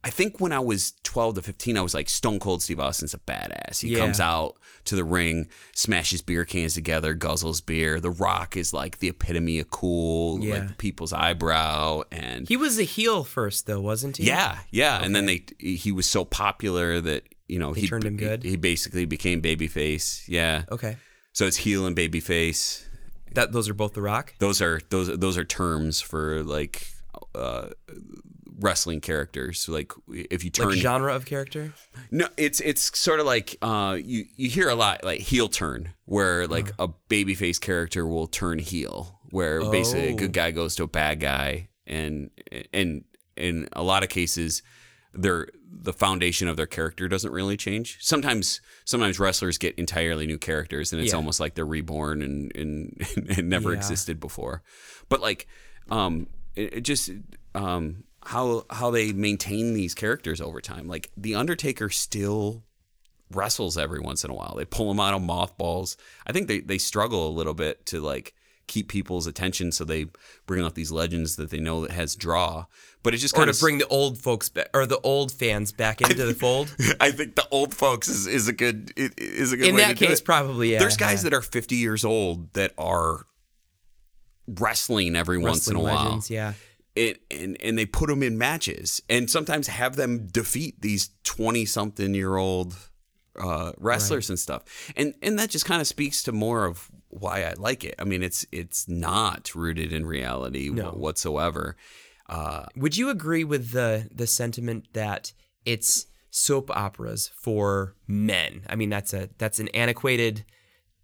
i 0.05 0.11
think 0.11 0.41
when 0.41 0.53
i 0.53 0.59
was 0.59 0.95
12 1.03 1.37
to 1.37 1.43
15 1.43 1.77
i 1.77 1.81
was 1.81 1.95
like 1.95 2.09
stone 2.09 2.39
cold 2.39 2.63
steve 2.63 2.81
austin's 2.81 3.15
a 3.15 3.19
badass 3.19 3.81
he 3.83 3.89
Yeah. 3.91 3.99
comes 3.99 4.21
out 4.21 4.57
to 4.87 4.97
the 4.97 5.05
ring 5.05 5.49
smashes 5.75 6.23
beer 6.23 6.45
cans 6.45 6.75
together 6.75 7.15
guzzles 7.15 7.65
beer 7.65 8.01
the 8.01 8.11
rock 8.11 8.57
is 8.57 8.73
like 8.73 8.99
the 8.99 9.09
epitome 9.09 9.59
of 9.59 9.71
cool 9.71 10.43
Yeah. 10.43 10.55
like 10.55 10.79
people's 10.79 11.13
eyebrow 11.13 12.03
and 12.11 12.49
he 12.49 12.57
was 12.57 12.79
a 12.79 12.85
heel 12.85 13.25
first 13.25 13.67
though, 13.67 13.81
wasn't 13.81 14.17
he? 14.17 14.25
yeah 14.25 14.59
yeah 14.71 15.03
and 15.03 15.15
then 15.15 15.27
they 15.27 15.45
he 15.59 15.93
was 15.93 16.07
so 16.07 16.25
popular 16.25 17.01
that 17.01 17.25
you 17.49 17.59
know 17.59 17.73
he 17.73 17.87
turned 17.89 18.05
him 18.05 18.17
good? 18.17 18.43
he 18.43 18.57
basically 18.57 19.05
became 19.05 19.43
babyface 19.43 20.23
yeah 20.29 20.63
Okay. 20.71 20.97
so 21.33 21.47
it's 21.47 21.59
heel 21.59 21.85
and 21.87 21.97
babyface 21.97 22.85
That 23.35 23.53
those 23.53 23.69
are 23.69 23.75
both 23.75 23.93
The 23.95 24.03
Rock. 24.03 24.35
those 24.39 24.63
are 24.63 24.81
those 24.91 25.09
those 25.19 25.37
are 25.37 25.45
terms 25.45 26.01
for 26.01 26.43
like 26.43 26.87
uh, 27.35 27.69
wrestling 28.61 29.01
characters. 29.01 29.69
Like 29.69 29.93
if 30.09 30.45
you 30.45 30.51
turn 30.51 30.69
Like 30.71 30.79
genre 30.79 31.15
of 31.15 31.25
character. 31.27 31.73
no, 32.11 32.29
it's 32.37 32.61
it's 32.61 32.97
sort 32.99 33.21
of 33.21 33.27
like 33.27 33.57
uh, 33.63 33.97
you 34.03 34.25
you 34.37 34.49
hear 34.49 34.69
a 34.69 34.75
lot 34.75 35.03
like 35.05 35.21
heel 35.21 35.49
turn, 35.49 35.95
where 36.05 36.47
like 36.47 36.73
a 36.79 36.89
babyface 37.09 37.61
character 37.61 38.07
will 38.07 38.27
turn 38.27 38.59
heel, 38.59 39.19
where 39.31 39.61
basically 39.71 40.09
a 40.09 40.13
Oh. 40.13 40.17
good 40.17 40.33
guy 40.33 40.51
goes 40.51 40.75
to 40.77 40.83
a 40.85 40.89
bad 40.89 41.21
guy, 41.21 41.69
and 41.87 42.31
and 42.73 43.05
in 43.37 43.69
a 43.73 43.83
lot 43.83 44.03
of 44.03 44.09
cases, 44.09 44.63
their 45.15 45.49
the 45.73 45.93
foundation 45.93 46.47
of 46.49 46.57
their 46.57 46.67
character 46.67 47.09
doesn't 47.09 47.33
really 47.33 47.57
change. 47.57 47.97
Sometimes 48.01 48.61
sometimes 48.85 49.19
wrestlers 49.19 49.57
get 49.57 49.75
entirely 49.79 50.27
new 50.27 50.37
characters, 50.39 50.93
and 50.93 51.01
it's 51.01 51.13
Yeah. 51.13 51.17
almost 51.17 51.41
like 51.41 51.55
they're 51.55 51.65
reborn 51.65 52.21
and 52.23 52.53
and, 52.55 53.01
and 53.39 53.49
never 53.49 53.71
Yeah. 53.71 53.79
existed 53.79 54.21
before. 54.21 54.63
But 55.09 55.21
like, 55.23 55.47
um, 55.91 56.27
it, 56.55 56.75
it 56.75 56.81
just 56.83 57.11
um 57.55 58.05
how 58.25 58.65
how 58.71 58.91
they 58.91 59.13
maintain 59.13 59.75
these 59.75 59.95
characters 59.95 60.41
over 60.41 60.61
time. 60.61 60.87
Like 60.87 61.11
the 61.17 61.35
Undertaker 61.35 61.89
still 61.89 62.65
wrestles 63.33 63.79
every 63.79 64.01
once 64.01 64.25
in 64.25 64.31
a 64.31 64.35
while. 64.35 64.55
They 64.57 64.65
pull 64.65 64.91
him 64.91 65.01
out 65.01 65.15
of 65.15 65.23
mothballs. 65.23 65.97
I 66.27 66.33
think 66.33 66.49
they 66.49 66.61
they 66.61 66.79
struggle 66.79 67.29
a 67.29 67.31
little 67.31 67.55
bit 67.55 67.87
to 67.87 68.01
like 68.01 68.35
keep 68.67 68.89
people's 68.89 69.27
attention, 69.27 69.73
so 69.73 69.85
they 69.85 70.07
bring 70.47 70.65
out 70.65 70.75
these 70.75 70.93
legends 70.93 71.37
that 71.37 71.51
they 71.51 71.59
know 71.59 71.81
that 71.81 71.91
has 71.91 72.15
draw. 72.15 72.67
But 73.03 73.15
it 73.15 73.17
just 73.17 73.35
Or 73.35 73.39
kind 73.39 73.49
to 73.49 73.57
of 73.57 73.61
bring 73.61 73.79
the 73.79 73.87
old 73.89 74.19
folks 74.19 74.49
back, 74.49 74.69
or 74.75 74.87
the 74.87 75.01
old 75.01 75.33
fans 75.33 75.73
back 75.73 76.01
into 76.09 76.27
the 76.27 76.35
fold. 76.35 76.75
I 77.01 77.11
think 77.11 77.35
the 77.35 77.47
old 77.51 77.75
folks 77.75 78.09
is, 78.09 78.27
is 78.27 78.49
a 78.49 78.53
good 78.53 78.93
is 78.97 79.53
a 79.53 79.57
good 79.57 79.69
In 79.69 79.77
that 79.77 79.97
case, 79.97 80.21
probably 80.21 80.73
yeah. 80.73 80.79
There's 80.79 80.97
guys 80.97 81.25
yeah. 81.25 81.31
that 81.31 81.37
are 81.37 81.43
50 81.43 81.77
years 81.77 82.05
old 82.05 82.53
that 82.53 82.73
are 82.77 83.27
wrestling 84.47 85.17
every 85.17 85.39
once 85.39 85.69
in 85.69 85.77
a 85.77 85.79
Wrestling 85.79 85.95
while. 85.95 86.05
legends, 86.05 86.31
yeah. 86.31 86.53
It, 86.97 87.23
and 87.31 87.57
and 87.63 87.79
they 87.79 87.87
put 87.87 88.09
them 88.09 88.23
in 88.23 88.37
matches 88.39 89.01
and 89.09 89.31
sometimes 89.31 89.69
have 89.69 89.97
them 89.97 90.27
defeat 90.27 90.81
these 90.83 91.11
20 91.25 91.65
something 91.65 92.15
year 92.15 92.37
old 92.37 92.77
uh, 93.39 93.73
wrestlers 93.79 94.29
and 94.29 94.39
stuff 94.39 94.63
and 94.97 95.15
and 95.23 95.39
that 95.39 95.49
just 95.51 95.65
kind 95.65 95.81
of 95.81 95.87
speaks 95.87 96.23
to 96.25 96.33
more 96.33 96.65
of 96.67 96.91
why 97.09 97.45
I 97.45 97.55
like 97.55 97.85
it 97.85 97.95
I 97.99 98.05
mean 98.05 98.23
it's 98.23 98.45
it's 98.53 98.89
not 98.89 99.55
rooted 99.55 99.93
in 99.93 100.05
reality 100.05 100.69
No. 100.69 100.91
whatsoever 100.91 101.77
uh, 102.29 102.67
Would 102.77 102.97
you 102.97 103.09
agree 103.09 103.45
with 103.45 103.71
the 103.71 104.09
the 104.15 104.27
sentiment 104.27 104.89
that 104.93 105.33
it's 105.65 106.07
soap 106.31 106.71
operas 106.71 107.31
for 107.43 107.97
men? 108.07 108.63
I 108.69 108.77
mean, 108.77 108.89
that's 108.89 109.13
a 109.13 109.31
that's 109.39 109.59
an 109.59 109.67
antiquated 109.69 110.45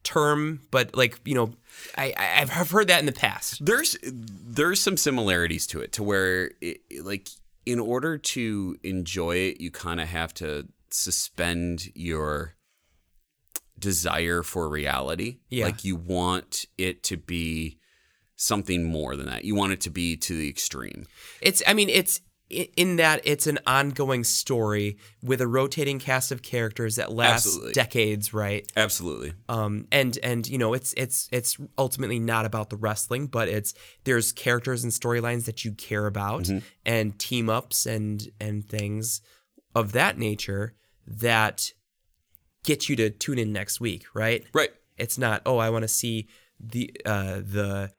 term, 0.06 0.60
but 0.70 0.94
like 0.96 1.20
you 1.24 1.34
know, 1.34 1.52
I 1.98 2.14
I've 2.16 2.70
heard 2.70 2.88
that 2.88 3.00
in 3.00 3.06
the 3.06 3.12
past. 3.12 3.64
there's 3.64 3.96
there's 4.02 4.80
some 4.80 4.96
similarities 4.96 5.66
to 5.68 5.80
it 5.80 5.92
to 5.94 6.02
where 6.02 6.52
it, 6.60 6.80
like 7.02 7.28
in 7.66 7.80
order 7.80 8.16
to 8.16 8.76
enjoy 8.84 9.36
it 9.36 9.60
you 9.60 9.70
kind 9.72 10.00
of 10.00 10.06
have 10.08 10.32
to 10.34 10.66
suspend 10.90 11.90
your 11.94 12.54
desire 13.78 14.42
for 14.42 14.68
reality 14.68 15.38
Yeah. 15.50 15.66
like 15.66 15.84
you 15.84 15.96
want 15.96 16.64
it 16.78 17.02
to 17.04 17.16
be 17.16 17.78
something 18.36 18.84
more 18.84 19.16
than 19.16 19.26
that 19.26 19.44
you 19.44 19.54
want 19.54 19.72
it 19.72 19.80
to 19.82 19.90
be 19.90 20.16
to 20.16 20.36
the 20.36 20.48
extreme 20.48 21.06
It's 21.42 21.62
I 21.66 21.74
mean 21.74 21.88
it's 21.90 22.20
in 22.48 22.96
that 22.96 23.20
it's 23.24 23.46
an 23.46 23.58
ongoing 23.66 24.22
story 24.22 24.96
with 25.22 25.40
a 25.40 25.46
rotating 25.48 25.98
cast 25.98 26.30
of 26.30 26.42
characters 26.42 26.96
that 26.96 27.10
lasts 27.10 27.46
Absolutely. 27.46 27.72
decades, 27.72 28.32
right? 28.32 28.66
absolutely 28.76 29.32
um 29.48 29.86
and 29.90 30.18
and 30.22 30.46
you 30.46 30.58
know 30.58 30.74
it's 30.74 30.92
it's 30.96 31.28
it's 31.32 31.56
ultimately 31.76 32.18
not 32.18 32.44
about 32.44 32.70
the 32.70 32.76
wrestling 32.76 33.26
but 33.26 33.48
it's 33.48 33.74
there's 34.04 34.32
characters 34.32 34.84
and 34.84 34.92
storylines 34.92 35.44
that 35.46 35.64
you 35.64 35.72
care 35.72 36.06
about 36.06 36.48
and 36.84 37.18
team 37.18 37.48
ups 37.48 37.86
and 37.86 38.28
and 38.40 38.68
things 38.68 39.20
of 39.74 39.92
that 39.92 40.18
nature 40.18 40.74
that 41.06 41.72
get 42.64 42.88
you 42.88 42.96
to 42.96 43.10
tune 43.10 43.38
in 43.38 43.52
next 43.52 43.80
week 43.80 44.04
right 44.14 44.44
right 44.52 44.70
it's 44.96 45.18
not 45.18 45.42
oh 45.46 45.58
i 45.58 45.70
want 45.70 45.82
to 45.82 45.88
see 45.88 46.26
the 46.60 46.90
uh 47.04 47.36
the 47.36 47.90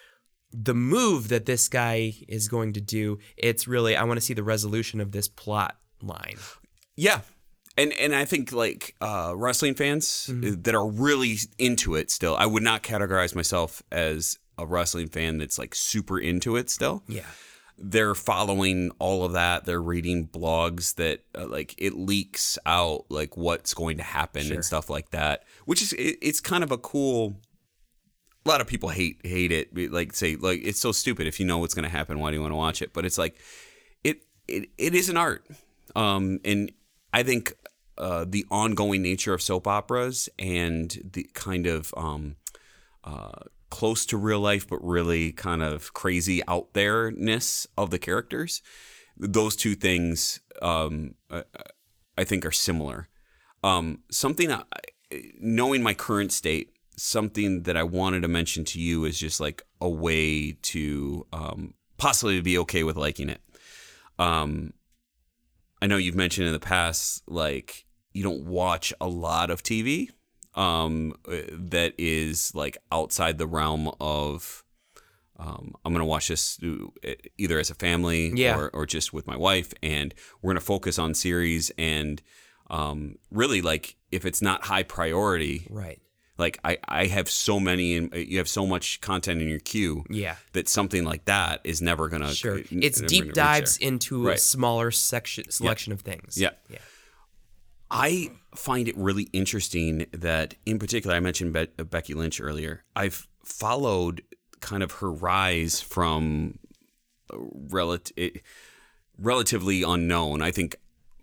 the 0.51 0.73
move 0.73 1.27
that 1.29 1.45
this 1.45 1.67
guy 1.69 2.13
is 2.27 2.47
going 2.47 2.73
to 2.73 2.81
do 2.81 3.17
it's 3.37 3.67
really 3.67 3.95
i 3.95 4.03
want 4.03 4.17
to 4.17 4.25
see 4.25 4.33
the 4.33 4.43
resolution 4.43 4.99
of 5.01 5.11
this 5.11 5.27
plot 5.27 5.77
line 6.01 6.37
Yeah. 6.95 7.21
And 7.79 7.93
and 7.93 8.15
I 8.15 8.25
think 8.25 8.51
like 8.51 8.95
uh, 9.01 9.33
wrestling 9.35 9.75
fans 9.75 10.27
that 10.33 10.73
are 10.73 10.87
really 10.89 11.37
into 11.59 11.93
it 11.93 12.09
still. 12.09 12.35
I 12.35 12.47
would 12.47 12.63
not 12.63 12.81
categorize 12.81 13.35
myself 13.35 13.83
as 13.91 14.39
a 14.57 14.65
wrestling 14.65 15.09
fan 15.09 15.37
that's 15.37 15.59
like 15.59 15.75
super 15.75 16.17
into 16.19 16.55
it 16.55 16.71
still. 16.71 17.03
yeah 17.07 17.21
They're 17.77 18.15
following 18.15 18.89
all 18.97 19.23
of 19.23 19.33
that. 19.33 19.65
They're 19.65 19.79
reading 19.81 20.27
blogs 20.27 20.95
that 20.95 21.19
uh, 21.37 21.45
like 21.45 21.75
it 21.77 21.93
leaks 21.93 22.57
out 22.65 23.05
like 23.09 23.37
what's 23.37 23.75
going 23.75 23.97
to 23.97 24.03
happen 24.03 24.45
Sure. 24.45 24.55
and 24.55 24.65
stuff 24.65 24.89
like 24.89 25.11
that, 25.11 25.43
which 25.65 25.83
is 25.83 25.93
it, 25.93 26.17
it's 26.19 26.39
kind 26.39 26.63
of 26.63 26.71
a 26.71 26.79
cool 26.79 27.35
a 28.47 28.49
lot 28.49 28.61
of 28.61 28.67
people 28.67 28.89
hate 28.89 29.19
hate 29.23 29.51
it 29.51 29.91
like 29.91 30.13
say 30.13 30.35
like 30.35 30.61
it's 30.63 30.79
so 30.79 30.91
stupid. 30.91 31.27
If 31.27 31.39
you 31.39 31.45
know 31.45 31.57
what's 31.57 31.73
going 31.73 31.83
to 31.83 31.89
happen 31.89 32.19
why 32.19 32.31
do 32.31 32.37
you 32.37 32.41
want 32.41 32.53
to 32.53 32.57
watch 32.57 32.81
it? 32.81 32.93
But 32.93 33.05
it's 33.05 33.17
like 33.17 33.35
it 34.03 34.23
it, 34.47 34.69
it 34.77 34.95
is 34.95 35.09
an 35.09 35.17
art. 35.17 35.45
Um 35.95 36.39
and 36.43 36.71
i 37.13 37.23
think 37.23 37.53
uh 37.97 38.25
the 38.27 38.45
ongoing 38.51 39.01
nature 39.01 39.33
of 39.33 39.41
soap 39.41 39.65
operas 39.67 40.27
and 40.37 41.09
the 41.13 41.23
kind 41.33 41.65
of 41.65 41.93
um 41.95 42.35
uh 43.05 43.39
close 43.69 44.05
to 44.05 44.17
real 44.17 44.41
life 44.41 44.67
but 44.67 44.83
really 44.83 45.31
kind 45.31 45.63
of 45.63 45.93
crazy 45.93 46.41
out 46.47 46.73
there 46.73 47.11
ness 47.11 47.65
of 47.77 47.89
the 47.89 47.97
characters 47.97 48.61
those 49.17 49.55
two 49.55 49.73
things 49.73 50.41
um 50.61 51.15
I, 51.31 51.43
I 52.17 52.23
think 52.25 52.45
are 52.45 52.51
similar. 52.51 53.07
Um 53.63 53.99
something 54.11 54.51
I, 54.51 54.63
knowing 55.39 55.81
my 55.81 55.93
current 55.93 56.31
state 56.31 56.76
something 56.97 57.63
that 57.63 57.77
i 57.77 57.83
wanted 57.83 58.21
to 58.21 58.27
mention 58.27 58.65
to 58.65 58.79
you 58.79 59.05
is 59.05 59.19
just 59.19 59.39
like 59.39 59.61
a 59.79 59.89
way 59.89 60.51
to 60.63 61.25
um 61.31 61.73
possibly 61.97 62.41
be 62.41 62.57
okay 62.57 62.83
with 62.83 62.95
liking 62.95 63.29
it 63.29 63.41
um 64.19 64.73
i 65.81 65.87
know 65.87 65.97
you've 65.97 66.15
mentioned 66.15 66.47
in 66.47 66.53
the 66.53 66.59
past 66.59 67.21
like 67.27 67.85
you 68.13 68.23
don't 68.23 68.45
watch 68.45 68.93
a 68.99 69.07
lot 69.07 69.49
of 69.51 69.61
tv 69.63 70.09
um 70.55 71.13
uh, 71.27 71.37
that 71.51 71.93
is 71.99 72.53
like 72.55 72.77
outside 72.91 73.37
the 73.37 73.47
realm 73.47 73.91
of 73.99 74.63
um, 75.39 75.75
I'm 75.85 75.93
gonna 75.93 76.03
watch 76.03 76.29
this 76.29 76.57
uh, 76.63 77.11
either 77.37 77.59
as 77.59 77.69
a 77.69 77.75
family 77.75 78.31
Yeah. 78.33 78.57
or, 78.57 78.69
or 78.69 78.87
just 78.87 79.13
with 79.13 79.27
my 79.27 79.37
wife, 79.37 79.71
and 79.83 80.15
we're 80.41 80.49
gonna 80.53 80.61
focus 80.61 80.97
on 80.97 81.13
series 81.13 81.69
and 81.77 82.23
um, 82.71 83.17
really 83.29 83.61
like 83.61 83.97
if 84.11 84.25
it's 84.25 84.41
not 84.41 84.65
high 84.65 84.81
priority, 84.81 85.67
right 85.69 86.01
like 86.37 86.59
I, 86.63 86.77
I 86.87 87.05
have 87.07 87.29
so 87.29 87.59
many 87.59 87.97
and 87.97 88.13
uh, 88.13 88.17
you 88.17 88.37
have 88.37 88.47
so 88.49 88.65
much 88.67 89.01
content 89.01 89.41
in 89.41 89.47
your 89.47 89.59
queue 89.59 90.03
yeah 90.09 90.35
that 90.53 90.69
something 90.69 91.03
like 91.03 91.25
that 91.25 91.61
is 91.63 91.81
never 91.81 92.07
gonna 92.09 92.33
Sure. 92.33 92.55
Uh, 92.55 92.63
n- 92.71 92.79
It's 92.83 92.99
never 93.01 93.07
deep 93.09 93.33
dives 93.33 93.77
into 93.77 94.29
a 94.29 94.37
smaller 94.37 94.91
section 94.91 95.49
selection 95.49 95.93
of 95.93 96.01
things. 96.01 96.37
Yeah. 96.39 96.51
Yeah. 96.69 96.77
I 97.89 98.31
find 98.53 98.87
it 98.89 98.97
really 98.97 99.29
interesting 99.31 100.07
that, 100.11 100.55
in 100.65 100.77
particular, 100.77 101.15
I 101.15 101.19
mentioned 101.21 101.53
Be- 101.53 101.69
uh, 101.79 101.83
Becky 101.85 102.13
Lynch 102.13 102.41
earlier. 102.41 102.83
I've 102.97 103.27
followed 103.45 104.23
kind 104.59 104.83
of 104.83 104.91
her 104.93 105.09
rise 105.11 105.79
from 105.79 106.59
relative, 107.31 108.13
eh, 108.17 108.29
relatively 109.17 109.83
unknown. 109.83 110.41
I 110.41 110.51
think 110.51 110.75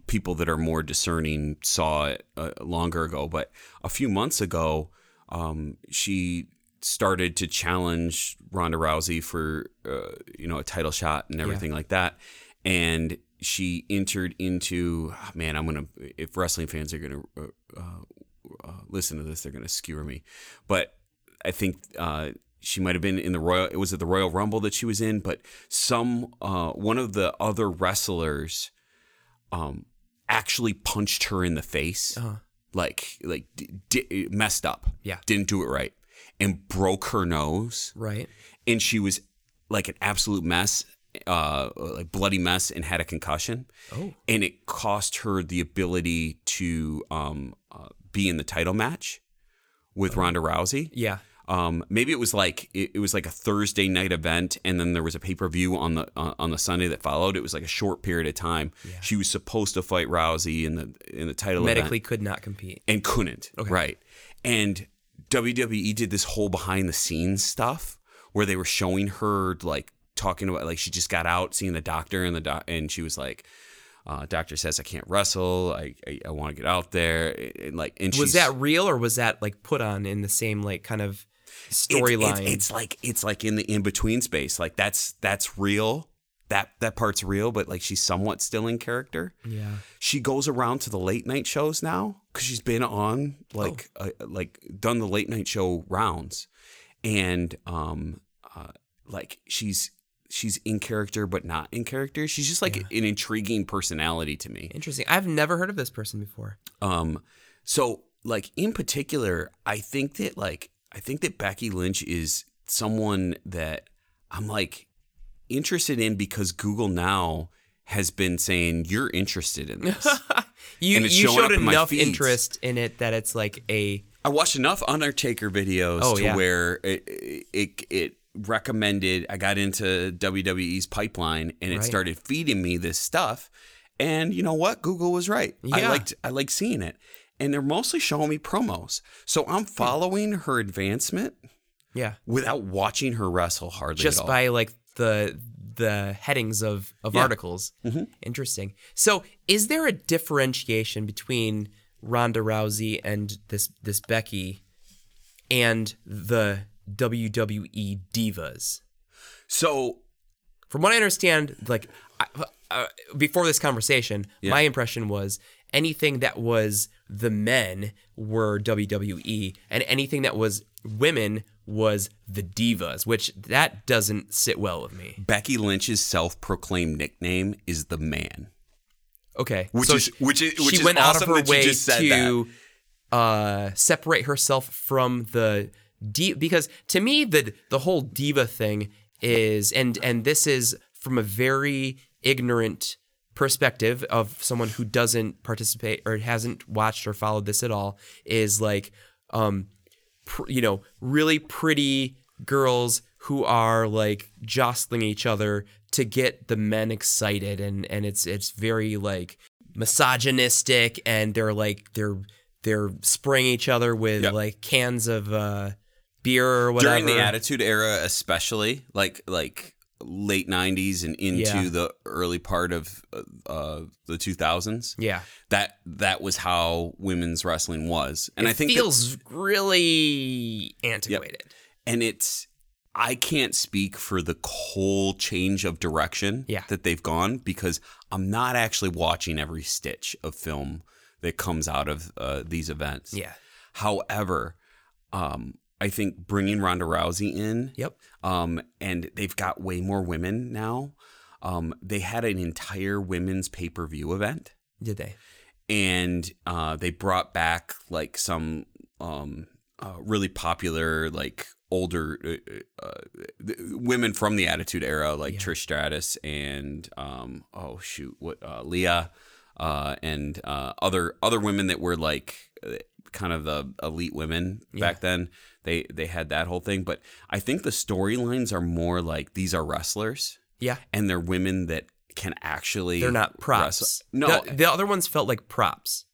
people 0.07 0.35
that 0.37 0.49
are 0.49 0.57
more 0.59 0.83
discerning 0.83 1.57
saw 1.63 2.07
it 2.07 2.27
uh, 2.37 2.51
longer 2.61 3.05
ago, 3.05 3.29
but 3.29 3.51
a 3.83 3.89
few 3.89 4.09
months 4.09 4.41
ago, 4.41 4.91
um, 5.29 5.77
she 5.91 6.49
started 6.83 7.37
to 7.37 7.47
challenge 7.47 8.37
Ronda 8.51 8.77
Rousey 8.77 9.23
for 9.23 9.67
uh, 9.89 10.13
you 10.39 10.47
know 10.47 10.59
a 10.59 10.65
title 10.65 10.91
shot 10.93 11.27
and 11.31 11.41
everything 11.41 11.71
like 11.73 11.89
that, 11.89 12.19
and 12.65 13.17
she 13.41 13.85
entered 13.91 14.35
into 14.39 15.11
ah, 15.15 15.33
man. 15.35 15.57
I'm 15.57 15.67
gonna 15.67 15.87
if 16.19 16.37
wrestling 16.37 16.67
fans 16.67 16.93
are 16.95 16.99
gonna 16.99 17.23
uh, 17.37 17.81
uh, 17.81 18.63
uh, 18.69 18.81
listen 18.89 19.19
to 19.19 19.25
this, 19.25 19.43
they're 19.43 19.53
gonna 19.53 19.69
skewer 19.69 20.05
me, 20.05 20.23
but 20.69 20.95
I 21.45 21.51
think. 21.51 21.77
Uh, 21.99 22.31
she 22.67 22.81
might 22.81 22.95
have 22.95 23.03
been 23.03 23.19
in 23.19 23.33
the 23.33 23.39
Royal. 23.39 23.67
It 23.67 23.77
was 23.77 23.93
at 23.93 23.99
the 23.99 24.07
Royal 24.07 24.31
Rumble 24.31 24.59
that 24.61 24.73
she 24.73 24.87
was 24.87 25.03
in, 25.03 25.21
but 25.21 25.43
some 25.69 26.29
uh, 26.41 26.71
one 26.71 26.97
of 26.97 27.13
the 27.13 27.35
other 27.39 27.71
wrestlers 27.71 28.71
um, 29.53 29.85
actually 30.31 30.73
punched 30.73 31.25
her 31.25 31.45
in 31.45 31.57
the 31.57 31.63
face, 31.63 32.17
Uh-huh. 32.17 32.37
Like 32.75 33.19
like 33.23 33.47
d- 33.57 33.69
d- 33.89 34.29
messed 34.31 34.65
up. 34.67 34.87
Yeah. 35.03 35.19
didn't 35.27 35.49
do 35.49 35.63
it 35.63 35.67
right, 35.67 35.93
and 36.41 36.67
broke 36.69 37.07
her 37.07 37.25
nose, 37.27 37.93
Right. 37.95 38.29
and 38.67 38.81
she 38.83 38.99
was 38.99 39.21
like 39.71 39.89
an 39.89 39.95
absolute 40.01 40.45
mess, 40.45 40.85
uh, 41.27 41.71
like 41.77 42.11
bloody 42.13 42.39
mess, 42.39 42.71
and 42.71 42.85
had 42.85 43.01
a 43.01 43.05
concussion. 43.05 43.67
Oh. 43.93 44.15
and 44.29 44.43
it 44.45 44.67
cost 44.67 45.19
her 45.19 45.43
the 45.43 45.61
ability 45.61 46.41
to 46.47 47.05
um, 47.11 47.55
uh, 47.73 47.89
be 48.13 48.29
in 48.29 48.37
the 48.37 48.45
title 48.45 48.75
match 48.75 49.21
with 49.95 50.17
Ronda 50.17 50.41
Rousey. 50.41 50.91
Yeah. 50.93 51.19
Um, 51.47 51.85
maybe 51.89 52.13
it 52.13 52.19
was 52.19 52.33
like 52.33 52.71
it, 52.73 52.93
it 52.95 52.99
was 52.99 53.13
like 53.13 53.27
a 53.27 53.31
Thursday 53.31 53.89
night 53.89 54.13
event, 54.13 54.57
and 54.65 54.81
then 54.81 54.93
there 54.93 55.03
was 55.03 55.15
a 55.15 55.21
pay 55.21 55.35
per 55.35 55.49
view 55.49 55.77
on 55.77 55.95
the 55.95 56.09
uh, 56.17 56.35
on 56.39 56.51
the 56.51 56.59
Sunday 56.59 56.89
that 56.89 57.03
followed. 57.03 57.37
It 57.37 57.43
was 57.43 57.53
like 57.53 57.63
a 57.63 57.69
short 57.69 58.03
period 58.03 58.27
of 58.27 58.35
time. 58.35 58.73
She 59.03 59.17
was 59.17 59.29
supposed 59.29 59.75
to 59.75 59.83
fight 59.83 60.09
Rousey 60.09 60.65
in 60.65 60.77
the 60.77 60.95
in 61.13 61.27
the 61.29 61.35
title 61.35 61.63
event 61.65 61.79
Medically 61.79 62.01
could 62.01 62.23
not 62.23 62.41
compete. 62.43 62.83
and 62.89 63.05
couldn't. 63.05 63.51
Right. 63.59 63.99
And 64.45 64.87
WWE 65.31 65.95
did 65.95 66.11
this 66.11 66.25
whole 66.25 66.49
behind 66.49 66.89
the 66.89 66.93
scenes 66.93 67.43
stuff 67.45 67.99
where 68.33 68.47
they 68.47 68.57
were 68.57 68.65
showing 68.65 69.09
her 69.09 69.57
like 69.63 69.93
talking 70.17 70.49
about 70.49 70.65
like 70.65 70.79
she 70.79 70.91
just 70.91 71.11
got 71.11 71.27
out 71.27 71.55
seeing 71.55 71.73
the 71.73 71.81
doctor 71.81 72.25
and 72.25 72.37
the 72.37 72.41
doc 72.41 72.65
and 72.69 72.91
she 72.91 73.03
was 73.03 73.19
like 73.19 73.45
uh, 74.07 74.27
doctor 74.29 74.55
says 74.57 74.79
I 74.79 74.83
can't 74.83 75.05
wrestle. 75.07 75.75
I 75.77 75.95
I, 76.07 76.21
I 76.27 76.31
want 76.31 76.55
to 76.55 76.63
get 76.63 76.69
out 76.69 76.91
there 76.91 77.35
and 77.61 77.75
like 77.77 77.97
and 78.01 78.15
Was 78.17 78.35
that 78.35 78.55
real 78.55 78.89
or 78.89 78.97
was 78.99 79.17
that 79.17 79.41
like 79.41 79.63
put 79.63 79.81
on 79.81 80.05
in 80.05 80.21
the 80.21 80.29
same 80.29 80.63
like 80.63 80.83
kind 80.83 81.01
of 81.01 81.27
storyline? 81.71 82.41
It's, 82.43 82.53
it's 82.55 82.71
like 82.71 82.99
it's 83.03 83.25
like 83.25 83.45
in 83.45 83.57
the 83.57 83.63
in 83.65 83.83
between 83.83 84.21
space. 84.21 84.59
Like 84.59 84.77
that's 84.77 85.13
that's 85.21 85.59
real. 85.59 86.09
That 86.49 86.71
that 86.81 86.95
part's 86.95 87.25
real, 87.25 87.53
but 87.53 87.69
like 87.69 87.81
she's 87.81 88.03
somewhat 88.03 88.43
still 88.43 88.67
in 88.67 88.79
character. 88.79 89.35
yeah. 89.47 89.77
she 89.99 90.21
goes 90.21 90.47
around 90.47 90.81
to 90.81 90.91
the 90.91 90.99
late 90.99 91.27
night 91.27 91.47
shows 91.47 91.83
now 91.83 92.21
because 92.33 92.47
she's 92.47 92.61
been 92.61 92.83
on 92.83 93.37
like 93.55 93.91
uh, 93.97 94.11
like 94.21 94.61
done 94.79 94.99
the 94.99 95.09
late 95.09 95.29
night 95.31 95.49
show 95.49 95.85
rounds 95.89 96.47
and 97.03 97.57
um 97.67 98.21
uh, 98.55 98.69
like 99.07 99.39
she's 99.49 99.91
she's 100.31 100.59
in 100.65 100.81
character 100.81 101.27
but 101.27 101.45
not 101.45 101.69
in 101.73 101.85
character 101.85 102.27
she's 102.29 102.49
just 102.49 102.61
like 102.63 102.77
an 102.77 103.05
intriguing 103.05 103.65
personality 103.65 104.37
to 104.37 104.51
me 104.51 104.71
Interesting. 104.75 105.05
I've 105.09 105.27
never 105.27 105.57
heard 105.59 105.71
of 105.71 105.77
this 105.77 105.91
person 105.91 106.21
before. 106.21 106.59
um 106.83 107.23
so 107.65 108.03
like 108.25 108.51
in 108.57 108.73
particular 108.73 109.51
i 109.65 109.79
think 109.79 110.15
that 110.17 110.37
like 110.37 110.71
i 110.95 111.01
think 111.01 111.21
that 111.21 111.37
becky 111.39 111.71
lynch 111.71 112.03
is 112.05 112.45
someone 112.67 113.35
that 113.45 113.89
i'm 114.31 114.47
like 114.47 114.87
interested 115.49 115.99
in 116.01 116.15
because 116.17 116.53
google 116.53 116.89
now 116.89 117.51
has 117.85 118.11
been 118.11 118.39
saying 118.39 118.85
you're 118.89 119.11
interested 119.11 119.69
in 119.71 119.81
this 119.83 120.07
You 120.81 121.01
you 121.01 121.09
showed 121.09 121.45
up 121.45 121.51
in 121.53 121.63
my 121.63 121.73
enough 121.73 121.93
interest 121.93 122.59
in 122.63 122.79
it 122.79 122.99
that 122.99 123.13
it's 123.15 123.35
like 123.35 123.63
a 123.71 124.05
I 124.25 124.31
watched 124.31 124.57
enough 124.57 124.83
Undertaker 124.89 125.51
videos 125.51 126.01
Oh, 126.03 126.17
to 126.17 126.23
yeah. 126.23 126.35
where 126.37 126.81
it, 126.83 127.05
it 127.53 127.87
it 127.91 128.17
recommended. 128.35 129.27
I 129.29 129.37
got 129.37 129.59
into 129.59 130.13
WWE's 130.13 130.87
pipeline, 130.87 131.53
and 131.61 131.73
it 131.73 131.77
Right. 131.77 131.85
started 131.85 132.19
feeding 132.19 132.63
me 132.63 132.77
this 132.79 132.99
stuff. 132.99 133.51
And 134.01 134.33
you 134.35 134.43
know 134.43 134.55
what? 134.55 134.81
Google 134.83 135.13
was 135.13 135.29
right. 135.29 135.55
I 135.73 135.87
liked 135.89 136.15
I 136.25 136.31
liked 136.31 136.51
seeing 136.53 136.81
it, 136.83 136.97
and 137.41 137.53
they're 137.53 137.63
mostly 137.63 138.01
showing 138.01 138.29
me 138.31 138.39
promos. 138.39 139.01
So 139.25 139.45
I'm 139.47 139.65
following 139.65 140.33
her 140.33 140.59
advancement 140.59 141.35
yeah. 141.95 142.15
without 142.27 142.63
watching 142.63 143.15
her 143.15 143.31
wrestle 143.31 143.71
hardly 143.71 144.03
Just 144.03 144.19
at 144.19 144.23
all. 144.23 144.29
by 144.29 144.49
like 144.49 144.73
the 144.97 145.39
the 145.77 146.13
headings 146.21 146.63
of 146.63 146.95
of 147.03 147.15
Yeah. 147.15 147.23
articles. 147.23 147.73
Interesting. 148.23 148.75
So, 148.95 149.25
is 149.49 149.67
there 149.67 149.87
a 149.87 149.93
differentiation 149.93 151.05
between 151.07 151.69
Ronda 152.01 152.41
Rousey 152.41 153.01
and 153.03 153.39
this 153.49 153.69
this 153.83 154.01
Becky 154.01 154.63
and 155.51 155.95
the 156.07 156.61
WWE 156.95 158.01
divas? 158.13 158.81
so 159.49 159.99
From 160.69 160.83
what 160.83 160.93
I 160.93 160.97
understand, 160.97 161.57
like 161.69 161.89
I, 162.21 162.27
uh, 162.71 162.87
before 163.17 163.45
this 163.47 163.59
conversation, 163.59 164.27
my 164.43 164.61
impression 164.63 165.09
was 165.09 165.39
anything 165.73 166.21
that 166.21 166.37
was 166.39 166.89
the 167.09 167.31
men 167.31 167.93
were 168.17 168.59
WWE, 168.59 169.57
and 169.71 169.83
anything 169.85 170.23
that 170.23 170.37
was 170.37 170.65
women 170.85 171.45
was 171.67 172.11
the 172.29 172.43
divas, 172.43 173.07
which 173.07 173.33
that 173.35 173.87
doesn't 173.87 174.35
sit 174.35 174.59
well 174.59 174.83
with 174.83 174.93
me. 174.93 175.15
Becky 175.19 175.57
Lynch's 175.57 176.01
self-proclaimed 176.01 176.99
nickname 176.99 177.55
is 177.67 177.87
the 177.87 177.99
Man, 177.99 178.49
Okay, 179.39 179.69
which 179.73 179.89
so 179.89 179.97
is 179.97 180.11
which 180.19 180.43
is 180.43 180.59
which 180.59 180.75
she 180.75 180.81
is 180.81 180.85
went 180.85 180.99
awesome 180.99 181.31
out 181.31 181.39
of 181.41 181.47
her 181.47 181.51
way 181.51 181.73
to 181.73 182.47
uh, 183.11 183.71
separate 183.75 184.27
herself 184.27 184.69
from 184.69 185.25
the 185.33 185.71
di- 186.11 186.35
because 186.35 186.69
to 186.89 187.01
me 187.01 187.25
the 187.25 187.53
the 187.71 187.81
whole 187.81 188.01
diva 188.01 188.47
thing 188.47 188.91
is 189.21 189.73
and 189.73 189.99
and 190.03 190.25
this 190.25 190.47
is 190.47 190.77
from 190.93 191.19
a 191.19 191.23
very 191.23 191.99
ignorant 192.23 192.97
perspective 193.35 194.05
of 194.05 194.43
someone 194.43 194.69
who 194.69 194.85
doesn't 194.85 195.43
participate 195.43 196.01
or 196.07 196.17
hasn't 196.19 196.69
watched 196.69 197.07
or 197.07 197.13
followed 197.13 197.47
this 197.47 197.63
at 197.63 197.71
all 197.71 197.99
is 198.25 198.61
like 198.61 198.93
um 199.31 199.67
pr- 200.25 200.49
you 200.49 200.61
know 200.61 200.83
really 201.01 201.39
pretty 201.39 202.17
girls 202.45 203.03
who 203.19 203.45
are 203.45 203.87
like 203.89 204.31
jostling 204.43 205.03
each 205.03 205.27
other 205.27 205.65
to 205.93 206.05
get 206.05 206.49
the 206.49 206.57
men 206.57 206.91
excited 206.91 207.61
and 207.61 207.87
and 207.91 208.05
it's 208.07 208.27
it's 208.27 208.51
very 208.51 208.97
like 208.97 209.39
misogynistic 209.75 211.01
and 211.07 211.35
they're 211.35 211.55
like 211.55 211.93
they're 211.95 212.21
they're 212.63 212.91
spraying 213.03 213.47
each 213.47 213.69
other 213.69 213.95
with 213.95 214.23
Yep. 214.23 214.33
like 214.33 214.61
cans 214.61 215.09
of 215.09 215.33
uh 215.33 215.71
beer 216.23 216.47
or 216.47 216.73
whatever 216.73 216.95
during 217.01 217.07
the 217.07 217.21
attitude 217.23 217.61
era 217.61 218.01
especially 218.03 218.85
like 218.95 219.21
like 219.27 219.74
late 220.07 220.49
90s 220.49 221.03
and 221.05 221.15
into 221.17 221.41
Yeah. 221.43 221.69
the 221.71 221.95
early 222.05 222.39
part 222.39 222.73
of 222.73 223.03
uh, 223.47 223.81
the 224.07 224.15
2000s 224.19 224.95
yeah. 224.99 225.21
That 225.51 225.79
that 225.87 226.21
was 226.21 226.37
how 226.39 226.93
women's 226.99 227.45
wrestling 227.45 227.89
was. 227.89 228.31
And 228.37 228.47
it 228.47 228.51
i 228.51 228.53
think 228.53 228.71
that- 228.71 228.77
feels 228.77 229.17
really 229.31 230.77
antiquated. 230.85 231.43
And 231.87 232.03
it's 232.03 232.47
i 232.95 233.15
can't 233.15 233.55
speak 233.55 233.97
for 233.97 234.23
the 234.23 234.37
whole 234.45 235.15
change 235.15 235.65
of 235.65 235.81
direction 235.81 236.45
Yeah. 236.49 236.65
that 236.69 236.83
they've 236.85 237.03
gone 237.03 237.39
because 237.39 237.81
i'm 238.13 238.31
not 238.31 238.55
actually 238.57 238.91
watching 238.91 239.39
every 239.39 239.63
stitch 239.63 240.15
of 240.23 240.35
film 240.35 240.83
that 241.23 241.37
comes 241.37 241.67
out 241.69 241.89
of 241.89 242.13
uh, 242.19 242.43
these 242.47 242.69
events. 242.69 243.15
Yeah. 243.15 243.33
However 243.75 244.57
um, 245.13 245.55
i 245.85 245.89
think 245.89 246.17
bringing 246.17 246.61
ronda 246.61 246.87
rousey 246.87 247.35
in. 247.35 247.73
Yep. 247.77 247.97
Um, 248.23 248.63
and 248.81 249.11
they've 249.15 249.37
got 249.37 249.61
way 249.61 249.83
more 249.83 250.03
women 250.03 250.51
now. 250.51 250.93
Um, 251.43 251.75
they 251.83 251.99
had 251.99 252.25
an 252.25 252.39
entire 252.39 252.99
women's 252.99 253.51
pay 253.51 253.69
per 253.69 253.87
view 253.87 254.15
event, 254.15 254.55
did 254.83 254.97
they? 254.97 255.17
And 255.69 256.31
uh, 256.47 256.77
they 256.77 256.91
brought 256.91 257.35
back 257.35 257.75
like 257.91 258.17
some 258.17 258.65
um, 258.99 259.47
uh, 259.79 259.97
really 260.01 260.29
popular 260.29 261.11
like 261.11 261.47
older 261.71 262.19
uh, 262.25 262.87
uh, 262.87 263.01
women 263.73 264.15
from 264.15 264.37
the 264.37 264.47
Attitude 264.47 264.85
Era, 264.85 265.15
like 265.15 265.35
Trish 265.35 265.59
Stratus 265.59 266.17
and 266.25 266.89
um, 266.97 267.45
oh 267.53 267.79
shoot, 267.79 268.17
what 268.21 268.39
uh, 268.43 268.63
Leah 268.63 269.11
uh, 269.57 269.97
and 270.03 270.41
uh, 270.45 270.73
other 270.81 271.15
other 271.23 271.41
women 271.41 271.69
that 271.69 271.81
were 271.81 271.97
like 271.97 272.51
uh, 272.67 272.77
kind 273.15 273.33
of 273.33 273.45
the 273.45 273.73
elite 273.83 274.15
women 274.15 274.61
back 274.75 275.01
then. 275.01 275.31
They 275.63 275.87
they 275.91 276.05
had 276.07 276.29
that 276.29 276.47
whole 276.47 276.61
thing, 276.61 276.83
but 276.83 277.01
I 277.31 277.39
think 277.41 277.63
the 277.63 277.71
storylines 277.71 278.53
are 278.53 278.61
more 278.61 279.01
like 279.01 279.33
these 279.33 279.55
are 279.55 279.65
wrestlers 279.65 280.39
yeah 280.61 280.77
and 280.93 281.09
they're 281.11 281.19
women 281.19 281.67
that 281.67 281.85
can 282.15 282.35
actually 282.43 283.01
they're 283.01 283.11
not 283.11 283.41
props 283.41 283.81
wrestle. 283.81 284.07
No, 284.13 284.43
the, 284.45 284.53
the 284.53 284.71
other 284.71 284.85
ones 284.87 285.07
felt 285.09 285.27
like 285.27 285.49
props 285.49 286.05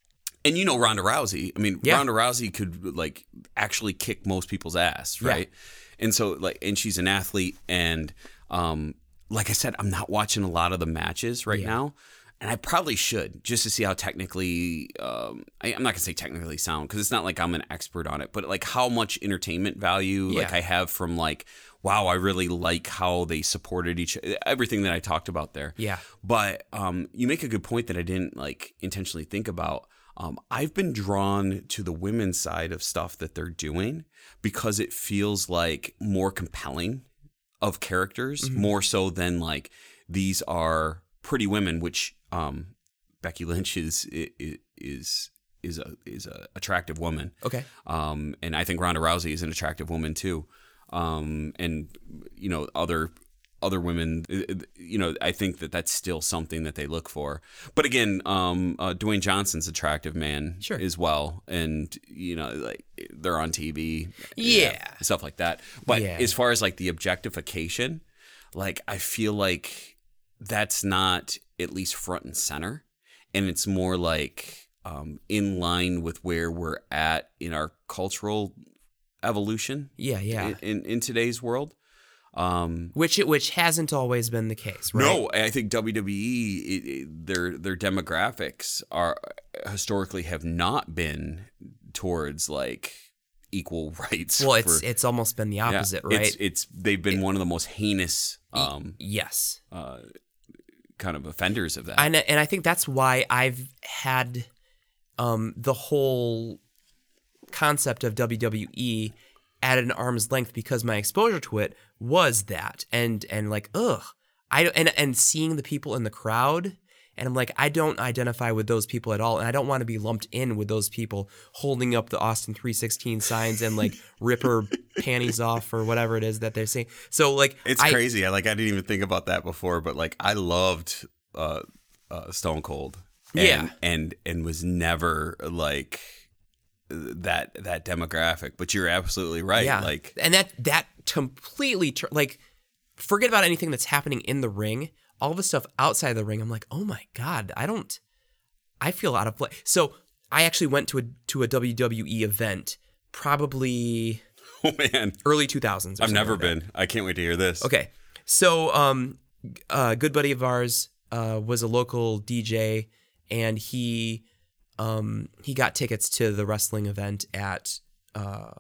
and 0.44 0.56
you 0.56 0.64
know 0.64 0.78
Ronda 0.78 1.02
Rousey. 1.02 1.52
I 1.56 1.58
mean, 1.60 1.80
Yeah. 1.82 1.96
Ronda 1.96 2.12
Rousey 2.12 2.52
could 2.52 2.96
like 2.96 3.26
actually 3.56 3.92
kick 3.92 4.26
most 4.26 4.48
people's 4.48 4.76
ass, 4.76 5.20
right? 5.20 5.50
And 5.98 6.14
so 6.14 6.30
like, 6.32 6.58
and 6.62 6.78
she's 6.78 6.96
an 6.96 7.06
athlete, 7.08 7.58
and 7.68 8.12
um, 8.50 8.94
like 9.28 9.50
I 9.50 9.52
said, 9.52 9.74
I'm 9.78 9.90
not 9.90 10.08
watching 10.08 10.42
a 10.42 10.48
lot 10.50 10.72
of 10.72 10.80
the 10.80 10.86
matches 10.86 11.46
right 11.46 11.62
now, 11.62 11.94
and 12.40 12.50
I 12.50 12.57
probably 12.57 12.96
should 12.96 13.44
just 13.44 13.64
to 13.64 13.70
see 13.70 13.85
how 13.85 13.92
technically. 13.92 14.90
Um, 14.98 15.44
I, 15.61 15.74
I'm 15.74 15.83
not 15.83 15.90
gonna 15.90 16.00
say 16.00 16.14
technically 16.14 16.57
sound 16.57 16.88
because 16.88 17.00
it's 17.00 17.11
not 17.11 17.24
like 17.24 17.38
I'm 17.38 17.55
an 17.55 17.64
expert 17.70 18.07
on 18.07 18.22
it, 18.22 18.31
but 18.33 18.48
like 18.48 18.64
how 18.64 18.88
much 18.88 19.18
entertainment 19.22 19.76
value 19.76 20.31
like 20.31 20.53
I 20.53 20.61
have 20.61 20.90
from 20.90 21.16
like. 21.16 21.44
Wow, 21.83 22.09
I 22.09 22.14
really 22.14 22.48
like 22.48 22.88
how 22.88 23.24
they 23.24 23.40
supported 23.40 23.98
each 23.98 24.18
everything 24.44 24.83
that 24.83 24.92
I 24.92 24.98
talked 24.98 25.29
about 25.31 25.55
there. 25.55 25.72
Yeah. 25.79 25.98
But 26.22 26.64
um, 26.74 27.09
you 27.14 27.26
make 27.26 27.42
a 27.42 27.48
good 27.48 27.62
point 27.62 27.87
that 27.87 27.96
I 27.96 28.03
didn't 28.03 28.37
like 28.37 28.74
intentionally 28.81 29.24
think 29.24 29.48
about. 29.48 29.87
Um, 30.16 30.38
I've 30.50 30.74
been 30.74 30.92
drawn 30.92 31.62
to 31.68 31.83
the 31.83 31.92
women's 31.92 32.38
side 32.38 32.72
of 32.72 32.83
stuff 32.83 33.16
that 33.16 33.35
they're 33.35 33.48
doing 33.48 34.05
because 34.42 34.79
it 34.79 34.92
feels 34.92 35.48
like 35.48 35.94
more 35.98 36.31
compelling 36.31 37.03
of 37.62 37.81
characters, 37.81 38.50
more 38.50 38.83
so 38.83 39.09
than 39.09 39.40
like 39.40 39.70
these 40.07 40.42
are 40.42 41.03
pretty 41.22 41.46
women, 41.46 41.81
which 41.81 42.16
um, 42.33 42.75
Becky 43.23 43.45
Lynch 43.45 43.77
is 43.77 44.07
is 44.11 44.59
is 44.77 45.31
is 45.62 45.79
a 45.79 45.93
is 46.07 46.27
a 46.27 46.47
attractive 46.57 46.99
woman. 46.99 47.33
okay 47.45 47.64
Um, 47.87 48.35
and 48.43 48.57
I 48.57 48.64
think 48.64 48.81
Ronda 48.81 49.01
Rousey 49.01 49.33
is 49.33 49.43
an 49.43 49.51
attractive 49.51 49.90
woman 49.90 50.14
too. 50.14 50.47
Um, 50.93 51.53
and 51.59 51.88
you 52.35 52.49
know 52.49 52.69
other 52.75 53.11
other 53.62 53.79
women, 53.79 54.25
you 54.75 54.97
know, 54.97 55.14
I 55.21 55.33
think 55.33 55.59
that 55.59 55.71
that's 55.71 55.93
still 55.93 56.23
something 56.23 56.62
that 56.62 56.77
they 56.77 56.87
look 56.87 57.11
for. 57.11 57.43
But 57.75 57.85
again, 57.85 58.23
um, 58.25 58.75
uh, 58.79 58.95
Dwayne 58.95 59.21
Johnson's 59.21 59.69
attractive 59.69 60.16
man 60.16 60.57
Sure. 60.61 60.81
as 60.81 60.97
well, 60.97 61.43
and 61.47 61.95
you 62.09 62.37
know, 62.37 62.53
like 62.55 62.87
they're 63.12 63.38
on 63.38 63.51
TV, 63.53 64.09
Yeah. 64.35 64.83
stuff 65.03 65.23
like 65.23 65.37
that. 65.37 65.61
But 65.85 66.01
Yeah. 66.01 66.16
as 66.19 66.33
far 66.33 66.53
as 66.53 66.62
like 66.62 66.79
the 66.79 66.88
objectification, 66.88 68.01
like 68.55 68.81
I 68.88 68.97
feel 68.97 69.35
like 69.35 69.99
that's 70.40 70.83
not 70.83 71.37
at 71.61 71.73
least 71.73 71.94
front 71.94 72.25
and 72.25 72.37
center, 72.37 72.85
and 73.35 73.46
it's 73.46 73.66
more 73.66 73.96
like 73.96 74.68
um, 74.85 75.20
in 75.29 75.61
line 75.61 76.03
with 76.03 76.25
where 76.25 76.51
we're 76.51 76.79
at 76.90 77.31
in 77.38 77.53
our 77.53 77.73
cultural 77.88 78.55
evolution 79.23 79.90
Yeah, 79.96 80.20
yeah. 80.20 80.49
in, 80.49 80.57
in, 80.62 80.85
in 80.85 81.01
today's 81.01 81.42
world. 81.42 81.75
Um, 82.33 82.90
which 82.94 83.18
it 83.18 83.27
which 83.27 83.51
hasn't 83.51 83.92
always 83.92 84.31
been 84.31 84.46
the 84.46 84.55
case, 84.55 84.92
right? 84.94 85.05
No, 85.05 85.29
I 85.35 85.51
think 85.51 85.73
WWE 85.73 86.07
it, 86.64 86.88
it, 86.88 87.27
their 87.27 87.59
their 87.59 87.77
demographics 87.77 88.85
are 88.92 89.16
historically 89.68 90.23
have 90.23 90.44
not 90.44 90.94
been 90.94 91.46
towards 91.92 92.49
like 92.49 92.92
equal 93.51 93.92
rights. 94.12 94.40
Well, 94.40 94.55
it's 94.55 94.79
for- 94.79 94.87
it's 94.87 95.05
almost 95.05 95.37
been 95.37 95.51
the 95.51 95.57
yeah, 95.57 95.70
opposite, 95.70 96.05
right? 96.05 96.20
It's, 96.20 96.37
it's 96.38 96.66
they've 96.73 97.03
been 97.03 97.20
one 97.20 97.35
of 97.35 97.40
the 97.40 97.46
most 97.46 97.66
heinous 97.66 98.38
um, 98.53 98.94
yes. 99.01 99.61
Kind 101.00 101.16
of 101.16 101.26
offenders 101.26 101.76
of 101.76 101.86
that. 101.86 101.98
and 101.98 102.14
and 102.14 102.38
I 102.38 102.44
think 102.44 102.62
that's 102.62 102.86
why 102.86 103.24
I've 103.28 103.68
had 103.82 104.44
um, 105.18 105.54
the 105.56 105.72
whole 105.72 106.60
concept 107.50 108.04
of 108.04 108.14
WWE 108.14 109.12
at 109.62 109.78
an 109.78 109.90
arm's 109.90 110.30
length 110.30 110.52
because 110.52 110.84
my 110.84 110.96
exposure 110.96 111.40
to 111.40 111.58
it 111.58 111.74
was 111.98 112.44
that, 112.44 112.84
and 112.92 113.26
and 113.30 113.50
like 113.50 113.70
ugh, 113.74 114.04
I 114.50 114.66
and 114.66 114.96
and 114.96 115.16
seeing 115.16 115.56
the 115.56 115.62
people 115.62 115.96
in 115.96 116.04
the 116.04 116.10
crowd. 116.10 116.76
And 117.20 117.26
I'm 117.28 117.35
like, 117.35 117.52
I 117.56 117.68
don't 117.68 118.00
identify 118.00 118.50
with 118.50 118.66
those 118.66 118.87
people 118.87 119.12
at 119.12 119.20
all, 119.20 119.38
and 119.38 119.46
I 119.46 119.52
don't 119.52 119.66
want 119.68 119.83
to 119.83 119.85
be 119.85 119.98
lumped 119.98 120.26
in 120.33 120.56
with 120.56 120.68
those 120.68 120.88
people 120.88 121.28
holding 121.52 121.94
up 121.94 122.09
the 122.09 122.18
Austin 122.18 122.54
316 122.54 123.20
signs 123.20 123.61
and 123.62 123.76
like 123.76 123.92
ripper 124.20 124.64
panties 125.00 125.38
off 125.38 125.72
or 125.72 125.85
whatever 125.85 126.16
it 126.16 126.24
is 126.24 126.40
that 126.40 126.54
they're 126.54 126.64
saying. 126.66 126.87
So 127.11 127.35
like, 127.35 127.56
it's 127.66 127.80
I- 127.83 127.92
crazy. 127.92 128.24
I 128.26 128.30
like 128.30 128.46
I 128.46 128.54
didn't 128.54 128.68
even 128.72 128.85
think 128.85 129.02
about 129.02 129.26
that 129.26 129.44
before, 129.44 129.80
but 129.83 129.94
like 129.96 130.16
I 130.18 130.33
loved 130.33 131.06
uh, 131.35 131.61
uh, 132.11 132.33
Stone 132.33 132.62
Cold. 132.62 132.98
And, 133.35 133.44
Yeah. 133.46 133.68
and 133.80 134.14
and 134.26 134.44
was 134.44 134.64
never 134.64 135.37
like 135.40 136.00
that 136.88 137.54
that 137.62 137.85
demographic. 137.85 138.52
But 138.56 138.74
you're 138.74 138.88
absolutely 138.88 139.42
right. 139.42 139.64
Yeah, 139.64 139.80
Like 139.80 140.12
and 140.20 140.35
that 140.35 140.52
that 140.64 140.87
completely 141.06 141.92
tur- 141.92 142.09
like 142.11 142.38
forget 142.96 143.28
about 143.28 143.44
anything 143.44 143.70
that's 143.70 143.85
happening 143.85 144.20
in 144.22 144.40
the 144.40 144.48
ring. 144.48 144.90
All 145.20 145.35
the 145.35 145.42
stuff 145.42 145.66
outside 145.78 146.14
the 146.14 146.24
ring, 146.24 146.40
I'm 146.40 146.50
like, 146.50 146.66
oh 146.70 146.85
my 146.85 147.04
god, 147.14 147.52
I 147.56 147.66
don't. 147.66 147.98
I 148.80 148.90
feel 148.90 149.14
out 149.14 149.26
of 149.26 149.37
place. 149.37 149.61
So 149.64 149.94
I 150.33 150.42
actually 150.44 150.68
went 150.68 150.88
to 150.88 150.98
a 150.98 151.02
to 151.28 151.42
a 151.42 151.48
WWE 151.48 152.22
event, 152.22 152.78
probably 153.12 154.22
oh 154.64 154.72
man, 154.92 155.12
early 155.26 155.46
2000s. 155.46 156.00
or 156.00 156.04
I've 156.04 156.12
never 156.12 156.33
like 156.33 156.40
been. 156.40 156.70
I 156.74 156.87
can't 156.87 157.04
wait 157.04 157.16
to 157.16 157.22
hear 157.22 157.37
this. 157.37 157.64
Okay, 157.64 157.90
so 158.24 158.72
um, 158.74 159.18
a 159.68 159.96
good 159.96 160.12
buddy 160.12 160.33
of 160.33 160.42
ours 160.42 160.88
uh, 161.12 161.40
was 161.44 161.62
a 161.62 161.66
local 161.68 162.20
DJ, 162.20 162.88
and 163.30 163.59
he 163.59 164.24
um 164.78 165.28
he 165.44 165.52
got 165.52 165.74
tickets 165.74 166.09
to 166.09 166.33
the 166.33 166.46
wrestling 166.46 166.87
event 166.87 167.26
at 167.35 167.78
uh 168.14 168.52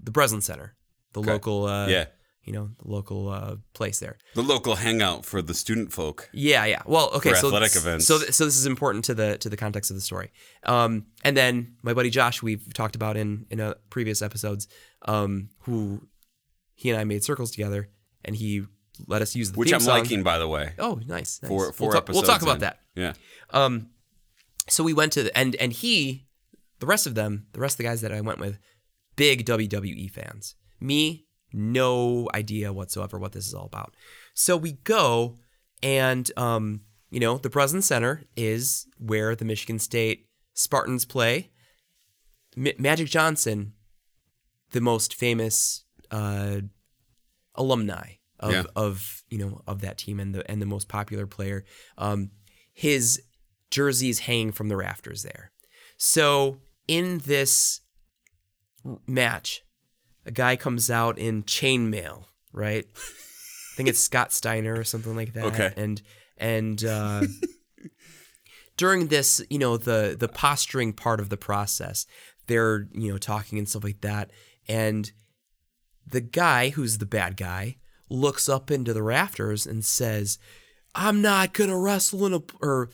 the 0.00 0.10
Breslin 0.10 0.40
Center, 0.40 0.76
the 1.12 1.22
local 1.22 1.66
uh, 1.66 1.88
Yeah. 1.88 2.06
You 2.46 2.52
know, 2.52 2.70
the 2.82 2.88
local 2.90 3.28
uh, 3.28 3.56
place 3.74 3.98
there. 3.98 4.16
The 4.34 4.42
local 4.42 4.76
hangout 4.76 5.24
for 5.26 5.42
the 5.42 5.52
student 5.52 5.92
folk. 5.92 6.30
Yeah, 6.32 6.64
yeah. 6.64 6.82
Well, 6.86 7.10
okay. 7.14 7.30
For 7.30 7.36
so 7.36 7.46
athletic 7.48 7.72
this- 7.72 7.82
events. 7.82 8.06
So, 8.06 8.18
th- 8.18 8.32
so 8.32 8.44
this 8.44 8.56
is 8.56 8.66
important 8.66 9.04
to 9.06 9.14
the 9.14 9.36
to 9.38 9.48
the 9.48 9.56
context 9.56 9.90
of 9.90 9.96
the 9.96 10.00
story. 10.00 10.30
Um, 10.62 11.06
and 11.24 11.36
then 11.36 11.74
my 11.82 11.92
buddy 11.92 12.08
Josh, 12.10 12.42
we've 12.42 12.72
talked 12.72 12.94
about 12.96 13.16
in 13.16 13.46
in 13.50 13.60
uh, 13.60 13.74
previous 13.90 14.22
episodes, 14.22 14.68
um, 15.06 15.48
who 15.62 16.06
he 16.74 16.90
and 16.90 16.98
I 17.00 17.04
made 17.04 17.24
circles 17.24 17.50
together, 17.50 17.88
and 18.24 18.36
he 18.36 18.64
let 19.08 19.20
us 19.22 19.34
use 19.34 19.52
the 19.52 19.58
Which 19.58 19.72
I'm 19.72 19.80
song. 19.80 19.98
liking, 19.98 20.22
by 20.22 20.38
the 20.38 20.48
way. 20.48 20.72
Oh, 20.78 20.94
nice. 21.06 21.40
nice. 21.42 21.48
Four, 21.48 21.72
four 21.72 21.88
we'll, 21.88 22.00
talk, 22.00 22.08
we'll 22.08 22.22
talk 22.22 22.42
about 22.42 22.56
in. 22.56 22.60
that. 22.60 22.78
Yeah. 22.94 23.12
Um, 23.50 23.90
so 24.68 24.82
we 24.84 24.94
went 24.94 25.12
to 25.12 25.24
the, 25.24 25.36
and 25.36 25.54
and 25.56 25.72
he, 25.72 26.26
the 26.78 26.86
rest 26.86 27.06
of 27.06 27.14
them, 27.14 27.46
the 27.52 27.60
rest 27.60 27.74
of 27.74 27.78
the 27.78 27.84
guys 27.84 28.00
that 28.00 28.12
I 28.12 28.20
went 28.20 28.38
with, 28.38 28.58
big 29.16 29.44
WWE 29.44 30.10
fans. 30.10 30.54
Me, 30.80 31.25
no 31.52 32.28
idea 32.34 32.72
whatsoever 32.72 33.18
what 33.18 33.32
this 33.32 33.46
is 33.46 33.54
all 33.54 33.66
about. 33.66 33.94
So 34.34 34.56
we 34.56 34.72
go, 34.72 35.36
and 35.82 36.30
um, 36.36 36.82
you 37.10 37.20
know, 37.20 37.38
the 37.38 37.50
Breslin 37.50 37.82
Center 37.82 38.22
is 38.36 38.86
where 38.98 39.34
the 39.36 39.44
Michigan 39.44 39.78
State 39.78 40.26
Spartans 40.54 41.04
play. 41.04 41.50
M- 42.56 42.72
Magic 42.78 43.08
Johnson, 43.08 43.72
the 44.70 44.80
most 44.80 45.14
famous 45.14 45.84
uh, 46.10 46.60
alumni 47.54 48.12
of, 48.40 48.52
Yeah. 48.52 48.62
of 48.74 49.22
you 49.30 49.38
know 49.38 49.60
of 49.66 49.80
that 49.80 49.98
team 49.98 50.20
and 50.20 50.34
the 50.34 50.50
and 50.50 50.60
the 50.60 50.66
most 50.66 50.88
popular 50.88 51.26
player. 51.26 51.64
Um, 51.98 52.30
his 52.72 53.22
jersey 53.70 54.08
is 54.10 54.20
hanging 54.20 54.52
from 54.52 54.68
the 54.68 54.76
rafters 54.76 55.22
there. 55.22 55.50
So 55.96 56.58
in 56.86 57.18
this 57.24 57.80
match, 59.06 59.62
a 60.26 60.30
guy 60.30 60.56
comes 60.56 60.90
out 60.90 61.18
in 61.18 61.44
chainmail, 61.44 62.24
right? 62.52 62.84
I 62.94 63.76
think 63.76 63.88
it's 63.88 64.00
Scott 64.00 64.32
Steiner 64.32 64.78
or 64.78 64.84
something 64.84 65.14
like 65.14 65.32
that. 65.34 65.44
Okay. 65.44 65.72
And 65.76 66.02
and 66.36 66.84
uh, 66.84 67.22
during 68.76 69.08
this, 69.08 69.42
you 69.48 69.58
know, 69.58 69.76
the 69.76 70.16
the 70.18 70.28
posturing 70.28 70.92
part 70.92 71.20
of 71.20 71.28
the 71.28 71.36
process, 71.36 72.06
they're 72.46 72.88
you 72.92 73.10
know 73.12 73.18
talking 73.18 73.58
and 73.58 73.68
stuff 73.68 73.84
like 73.84 74.00
that, 74.02 74.30
and 74.68 75.12
the 76.06 76.20
guy 76.20 76.70
who's 76.70 76.98
the 76.98 77.06
bad 77.06 77.36
guy 77.36 77.76
looks 78.08 78.48
up 78.48 78.70
into 78.70 78.92
the 78.92 79.02
rafters 79.02 79.66
and 79.66 79.84
says, 79.84 80.38
"I'm 80.94 81.22
not 81.22 81.52
gonna 81.52 81.78
wrestle 81.78 82.26
in 82.26 82.34
a 82.34 82.42
or 82.60 82.90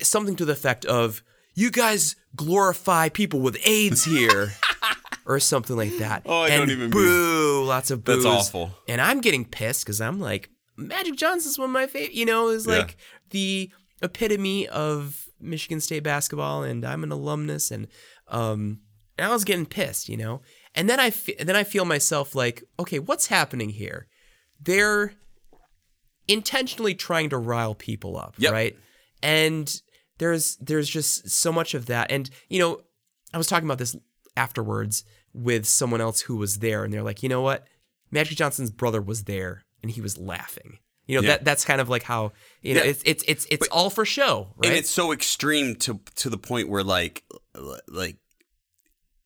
something 0.00 0.36
to 0.36 0.44
the 0.44 0.52
effect 0.52 0.84
of." 0.84 1.22
You 1.58 1.70
guys 1.70 2.16
glorify 2.34 3.08
people 3.08 3.40
with 3.40 3.56
AIDS 3.66 4.04
here, 4.04 4.52
or 5.26 5.38
something 5.40 5.76
like 5.76 5.98
that. 5.98 6.22
Oh, 6.24 6.42
I 6.42 6.48
and 6.48 6.60
don't 6.60 6.70
even 6.70 6.90
boo, 6.90 7.64
lots 7.64 7.90
of 7.90 8.04
boos. 8.04 8.24
That's 8.24 8.26
awful. 8.48 8.70
And 8.88 9.00
I'm 9.00 9.20
getting 9.20 9.44
pissed 9.44 9.84
because 9.84 10.00
I'm 10.00 10.20
like, 10.20 10.48
Magic 10.76 11.16
Johnson's 11.16 11.58
one 11.58 11.70
of 11.70 11.72
my 11.72 11.86
favorite. 11.86 12.14
You 12.14 12.24
know, 12.26 12.48
is 12.48 12.66
Yeah. 12.66 12.78
like 12.78 12.96
the 13.30 13.70
epitome 14.02 14.68
of 14.68 15.26
Michigan 15.40 15.80
State 15.80 16.02
basketball, 16.02 16.62
and 16.62 16.84
I'm 16.84 17.02
an 17.02 17.10
alumnus, 17.12 17.70
and 17.70 17.88
um, 18.28 18.80
and 19.18 19.26
I 19.26 19.32
was 19.32 19.44
getting 19.44 19.66
pissed, 19.66 20.08
you 20.08 20.16
know. 20.16 20.42
And 20.74 20.88
then 20.90 21.00
I 21.00 21.10
fe- 21.10 21.36
then 21.42 21.56
I 21.56 21.64
feel 21.64 21.84
myself 21.84 22.34
like, 22.34 22.62
okay, 22.78 22.98
what's 22.98 23.26
happening 23.28 23.70
here? 23.70 24.06
They're 24.60 25.12
intentionally 26.28 26.94
trying 26.94 27.30
to 27.30 27.38
rile 27.38 27.74
people 27.74 28.16
up, 28.16 28.34
Yep. 28.38 28.52
right? 28.52 28.76
And 29.22 29.80
there's 30.18 30.56
there's 30.56 30.88
just 30.88 31.28
so 31.30 31.52
much 31.52 31.74
of 31.74 31.86
that, 31.86 32.10
and 32.10 32.28
you 32.48 32.58
know, 32.58 32.80
I 33.32 33.38
was 33.38 33.46
talking 33.46 33.66
about 33.66 33.78
this 33.78 33.96
afterwards 34.36 35.04
with 35.36 35.66
someone 35.66 36.00
else 36.00 36.22
who 36.22 36.36
was 36.36 36.58
there, 36.58 36.82
and 36.84 36.92
they're 36.92 37.02
like, 37.02 37.22
you 37.22 37.28
know 37.28 37.42
what? 37.42 37.66
Magic 38.10 38.36
Johnson's 38.38 38.70
brother 38.70 39.00
was 39.02 39.24
there, 39.24 39.62
and 39.82 39.90
he 39.90 40.00
was 40.00 40.16
laughing. 40.18 40.78
You 41.06 41.16
know, 41.16 41.22
Yeah. 41.22 41.36
that 41.36 41.44
that's 41.44 41.64
kind 41.64 41.80
of 41.80 41.88
like 41.88 42.02
how 42.02 42.32
you 42.62 42.74
know 42.74 42.82
Yeah. 42.82 42.90
it's 42.90 43.02
it's 43.04 43.24
it's 43.28 43.46
it's 43.50 43.68
all 43.68 43.90
for 43.90 44.04
show, 44.04 44.54
right? 44.56 44.70
And 44.70 44.74
it's 44.76 44.90
so 44.90 45.12
extreme 45.12 45.76
to 45.76 46.00
to 46.16 46.30
the 46.30 46.38
point 46.38 46.68
where 46.68 46.82
like 46.82 47.22
like 47.88 48.16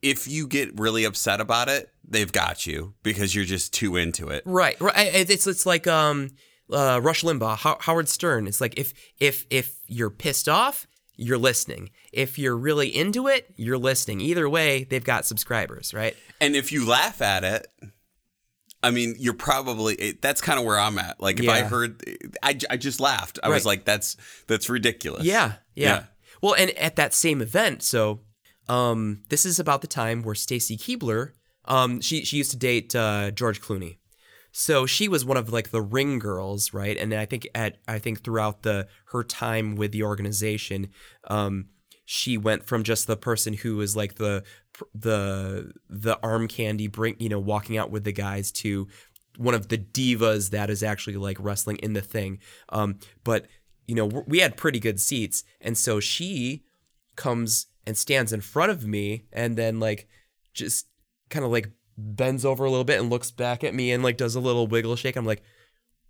if 0.03 0.27
you 0.29 0.47
get 0.47 0.79
really 0.79 1.05
upset 1.05 1.41
about 1.41 1.69
it, 1.69 1.91
they've 2.07 2.31
got 2.33 2.67
you 2.67 2.95
because 3.03 3.35
you're 3.35 3.45
just 3.45 3.73
too 3.75 3.97
into 3.97 4.29
it. 4.29 4.43
Right, 4.47 4.81
right. 4.81 4.95
It's 5.15 5.47
it's 5.47 5.67
like 5.67 5.87
um, 5.87 6.31
uh, 6.73 7.01
Rush 7.03 7.23
Limbaugh, 7.23 7.59
Ho- 7.59 7.77
Howard 7.81 8.09
Stern. 8.09 8.47
It's 8.47 8.61
like 8.61 8.79
if 8.79 8.93
if 9.19 9.47
if 9.51 9.75
you're 9.87 10.11
pissed 10.11 10.49
off, 10.49 10.87
you're 11.21 11.39
listening. 11.39 11.91
If 12.13 12.39
you're 12.39 12.57
really 12.57 12.89
into 12.89 13.29
it, 13.29 13.53
you're 13.57 13.79
listening. 13.79 14.21
Either 14.21 14.49
way, 14.49 14.85
they've 14.85 15.05
got 15.05 15.27
subscribers, 15.27 15.93
right? 15.93 16.17
And 16.41 16.57
if 16.57 16.73
you 16.73 16.87
laugh 16.87 17.21
at 17.21 17.45
it, 17.45 17.67
I 18.83 18.91
mean, 18.91 19.15
you're 19.19 19.35
probably 19.35 19.95
it, 19.95 20.23
that's 20.23 20.41
kind 20.41 20.59
of 20.59 20.65
where 20.65 20.79
I'm 20.79 20.99
at. 20.99 21.21
Like 21.21 21.39
if 21.39 21.49
I 21.49 21.61
heard 21.61 22.03
I, 22.43 22.59
I 22.71 22.77
just 22.77 23.01
laughed. 23.01 23.39
I 23.43 23.51
was 23.51 23.67
like 23.67 23.85
that's 23.85 24.17
that's 24.47 24.71
ridiculous. 24.71 25.25
Yeah, 25.25 25.55
yeah, 25.75 25.87
Yeah. 25.87 26.05
Well, 26.41 26.55
and 26.55 26.71
at 26.79 26.97
that 26.97 27.13
same 27.13 27.43
event, 27.43 27.83
so 27.83 28.21
um, 28.69 29.23
this 29.29 29.45
is 29.45 29.61
about 29.61 29.83
the 29.83 29.87
time 29.87 30.23
where 30.23 30.35
Stacy 30.35 30.79
Keibler, 30.79 31.33
um, 31.67 32.01
she 32.01 32.25
she 32.25 32.39
used 32.39 32.53
to 32.53 32.57
date 32.57 32.95
uh, 32.97 33.31
George 33.33 33.61
Clooney. 33.61 33.99
So 34.53 34.87
she 34.87 35.09
was 35.09 35.25
one 35.25 35.37
of 35.37 35.53
like 35.53 35.71
the 35.71 35.83
ring 35.83 36.19
girls, 36.19 36.75
right? 36.75 36.97
And 36.97 37.15
I 37.15 37.27
think 37.27 37.49
at 37.55 37.79
I 37.87 37.99
think 37.99 38.23
throughout 38.23 38.63
the 38.63 38.89
her 39.07 39.23
time 39.23 39.77
with 39.77 39.93
the 39.93 40.03
organization, 40.03 40.89
um, 41.29 41.67
she 42.05 42.37
went 42.37 42.67
from 42.67 42.83
just 42.83 43.07
the 43.07 43.17
person 43.17 43.55
who 43.55 43.77
was 43.77 43.97
like 43.97 44.17
the 44.17 44.43
the 44.95 45.73
the 45.89 46.19
arm 46.23 46.49
candy 46.49 46.87
bring 46.87 47.15
you 47.19 47.29
know 47.29 47.39
walking 47.39 47.77
out 47.77 47.91
with 47.91 48.05
the 48.05 48.13
guys 48.13 48.51
to 48.51 48.89
one 49.37 49.55
of 49.55 49.69
the 49.69 49.79
divas 49.79 50.51
that 50.51 50.71
is 50.71 50.83
actually 50.83 51.17
like 51.17 51.37
wrestling 51.41 51.77
in 51.77 51.93
the 51.93 52.01
thing. 52.01 52.39
Um, 52.71 52.99
but 53.25 53.47
you 53.87 53.95
know, 53.95 54.07
we 54.07 54.39
had 54.39 54.57
pretty 54.57 54.79
good 54.79 55.01
seats, 55.01 55.45
and 55.61 55.77
so 55.77 55.99
she 55.99 56.65
comes 57.17 57.67
and 57.87 57.97
stands 57.97 58.33
in 58.33 58.41
front 58.41 58.71
of 58.71 58.87
me, 58.87 59.27
and 59.33 59.57
then 59.57 59.81
like 59.81 60.09
just 60.53 60.87
kind 61.29 61.45
of 61.45 61.51
like 61.51 61.71
bends 62.01 62.45
over 62.45 62.65
a 62.65 62.71
little 62.71 62.85
bit 62.85 63.01
and 63.01 63.11
looks 63.11 63.31
back 63.31 63.65
at 63.65 63.75
me 63.75 63.93
and 63.93 64.03
like 64.03 64.17
does 64.17 64.35
a 64.35 64.41
little 64.41 64.67
wiggle 64.67 64.97
shake. 64.97 65.17
I'm 65.17 65.27
like, 65.27 65.43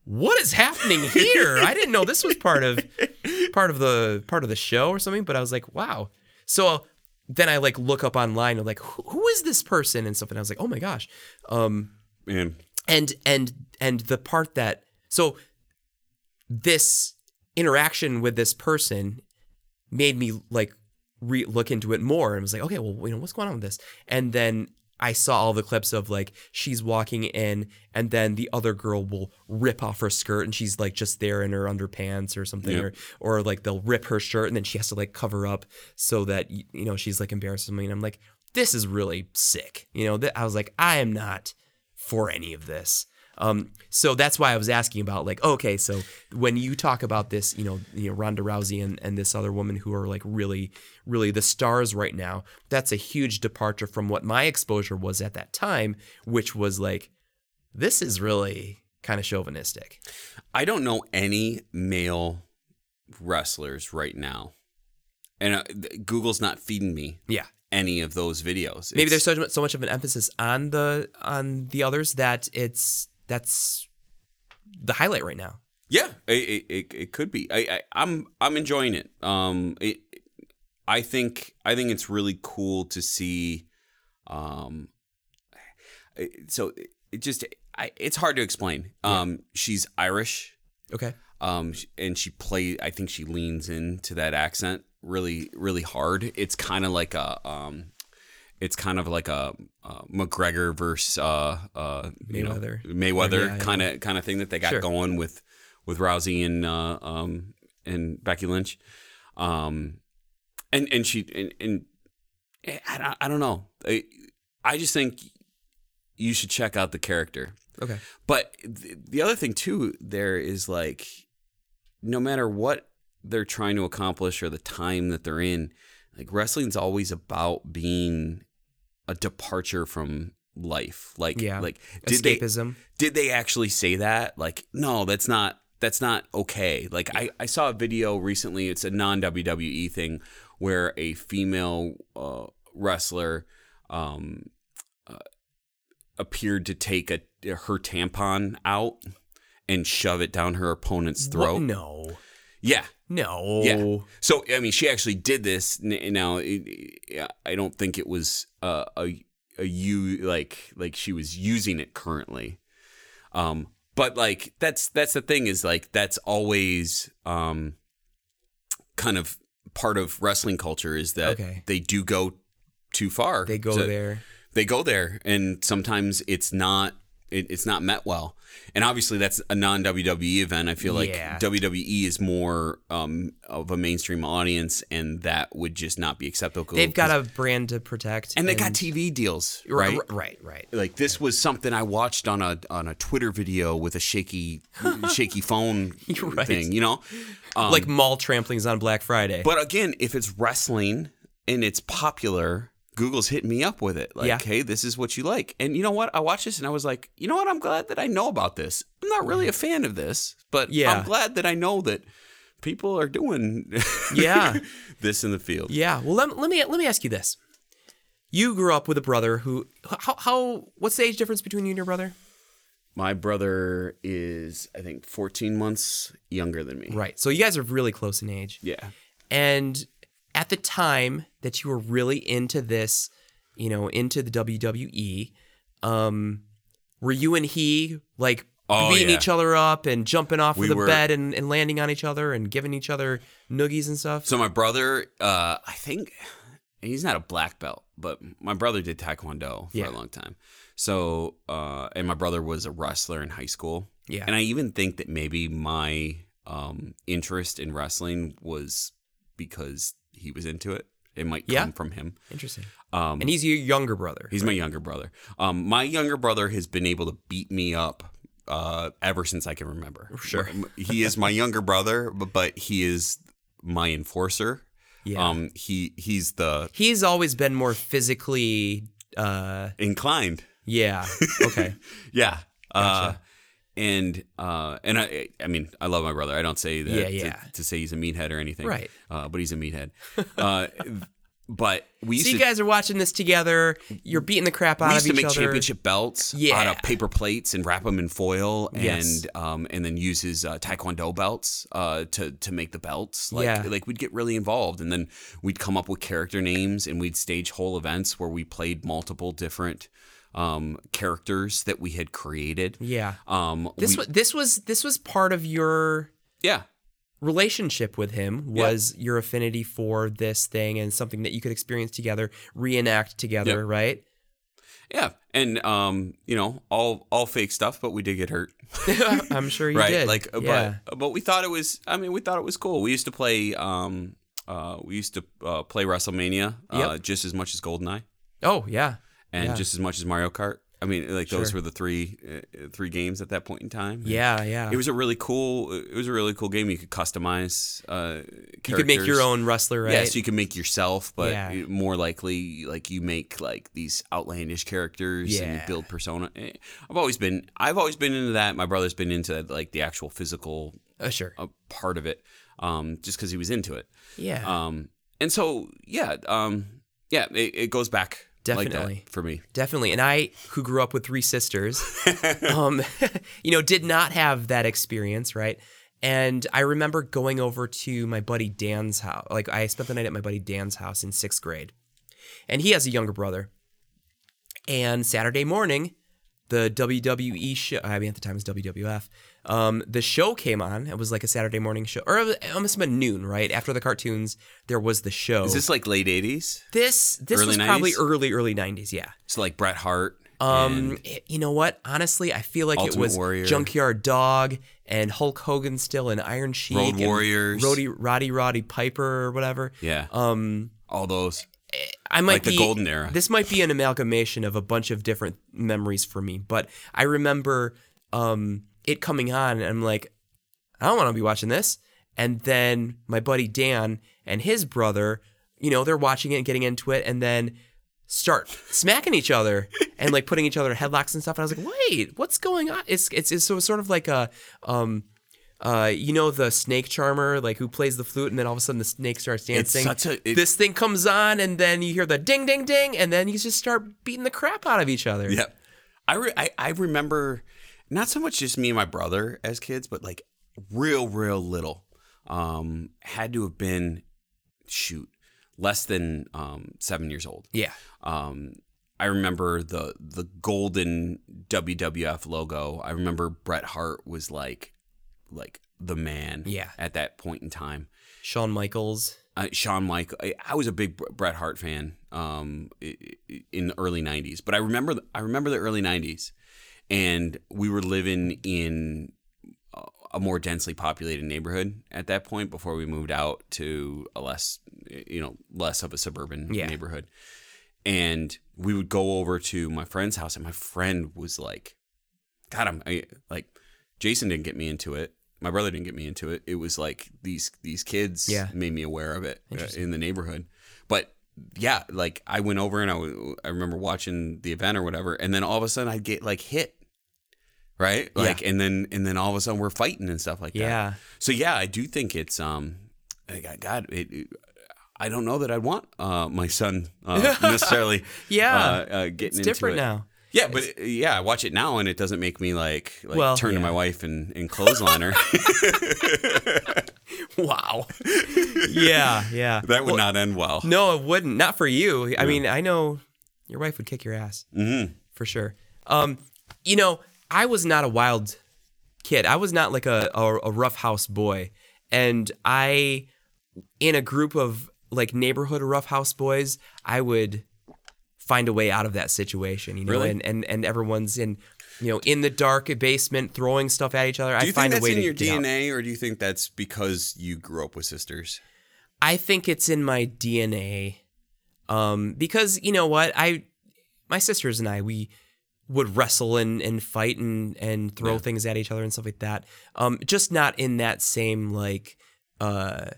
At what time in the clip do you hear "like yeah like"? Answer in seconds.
131.19-131.81, 303.33-303.89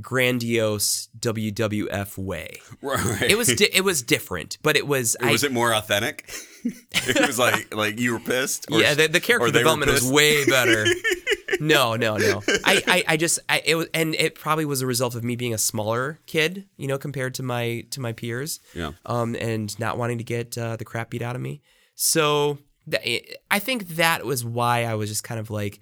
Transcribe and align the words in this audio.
grandiose 0.00 1.08
WWF 1.18 2.16
way. 2.18 2.60
Right. 2.82 3.22
It 3.22 3.36
was 3.36 3.48
di- 3.54 3.70
it 3.74 3.82
was 3.82 4.02
different, 4.02 4.58
but 4.62 4.76
it 4.76 4.86
was 4.86 5.16
I, 5.20 5.32
was 5.32 5.44
it 5.44 5.52
more 5.52 5.74
authentic? 5.74 6.30
it 6.64 7.26
was 7.26 7.38
like 7.38 7.74
like 7.74 7.98
you 7.98 8.12
were 8.12 8.20
pissed. 8.20 8.66
Or, 8.70 8.80
yeah, 8.80 8.94
the, 8.94 9.08
the 9.08 9.20
character 9.20 9.50
development 9.50 9.90
was 9.92 10.08
way 10.10 10.44
better. 10.46 10.86
no, 11.60 11.96
no, 11.96 12.16
no. 12.16 12.42
I, 12.64 12.82
I, 12.86 13.04
I 13.08 13.16
just, 13.16 13.38
I, 13.48 13.62
it 13.64 13.74
was, 13.74 13.86
and 13.94 14.14
it 14.14 14.34
probably 14.34 14.64
was 14.64 14.82
a 14.82 14.86
result 14.86 15.14
of 15.14 15.24
me 15.24 15.36
being 15.36 15.54
a 15.54 15.58
smaller 15.58 16.20
kid, 16.26 16.66
you 16.76 16.86
know, 16.86 16.98
compared 16.98 17.34
to 17.34 17.42
my 17.42 17.84
to 17.90 18.00
my 18.00 18.12
peers. 18.12 18.60
Yeah. 18.74 18.92
Um, 19.06 19.34
and 19.36 19.76
not 19.78 19.98
wanting 19.98 20.18
to 20.18 20.24
get 20.24 20.56
uh, 20.58 20.76
the 20.76 20.84
crap 20.84 21.10
beat 21.10 21.22
out 21.22 21.36
of 21.36 21.42
me. 21.42 21.62
So 22.00 22.58
th- 22.88 23.36
I 23.50 23.58
think 23.58 23.88
that 23.96 24.24
was 24.24 24.44
why 24.44 24.84
I 24.84 24.94
was 24.94 25.10
just 25.10 25.24
kind 25.24 25.40
of 25.40 25.50
like 25.50 25.80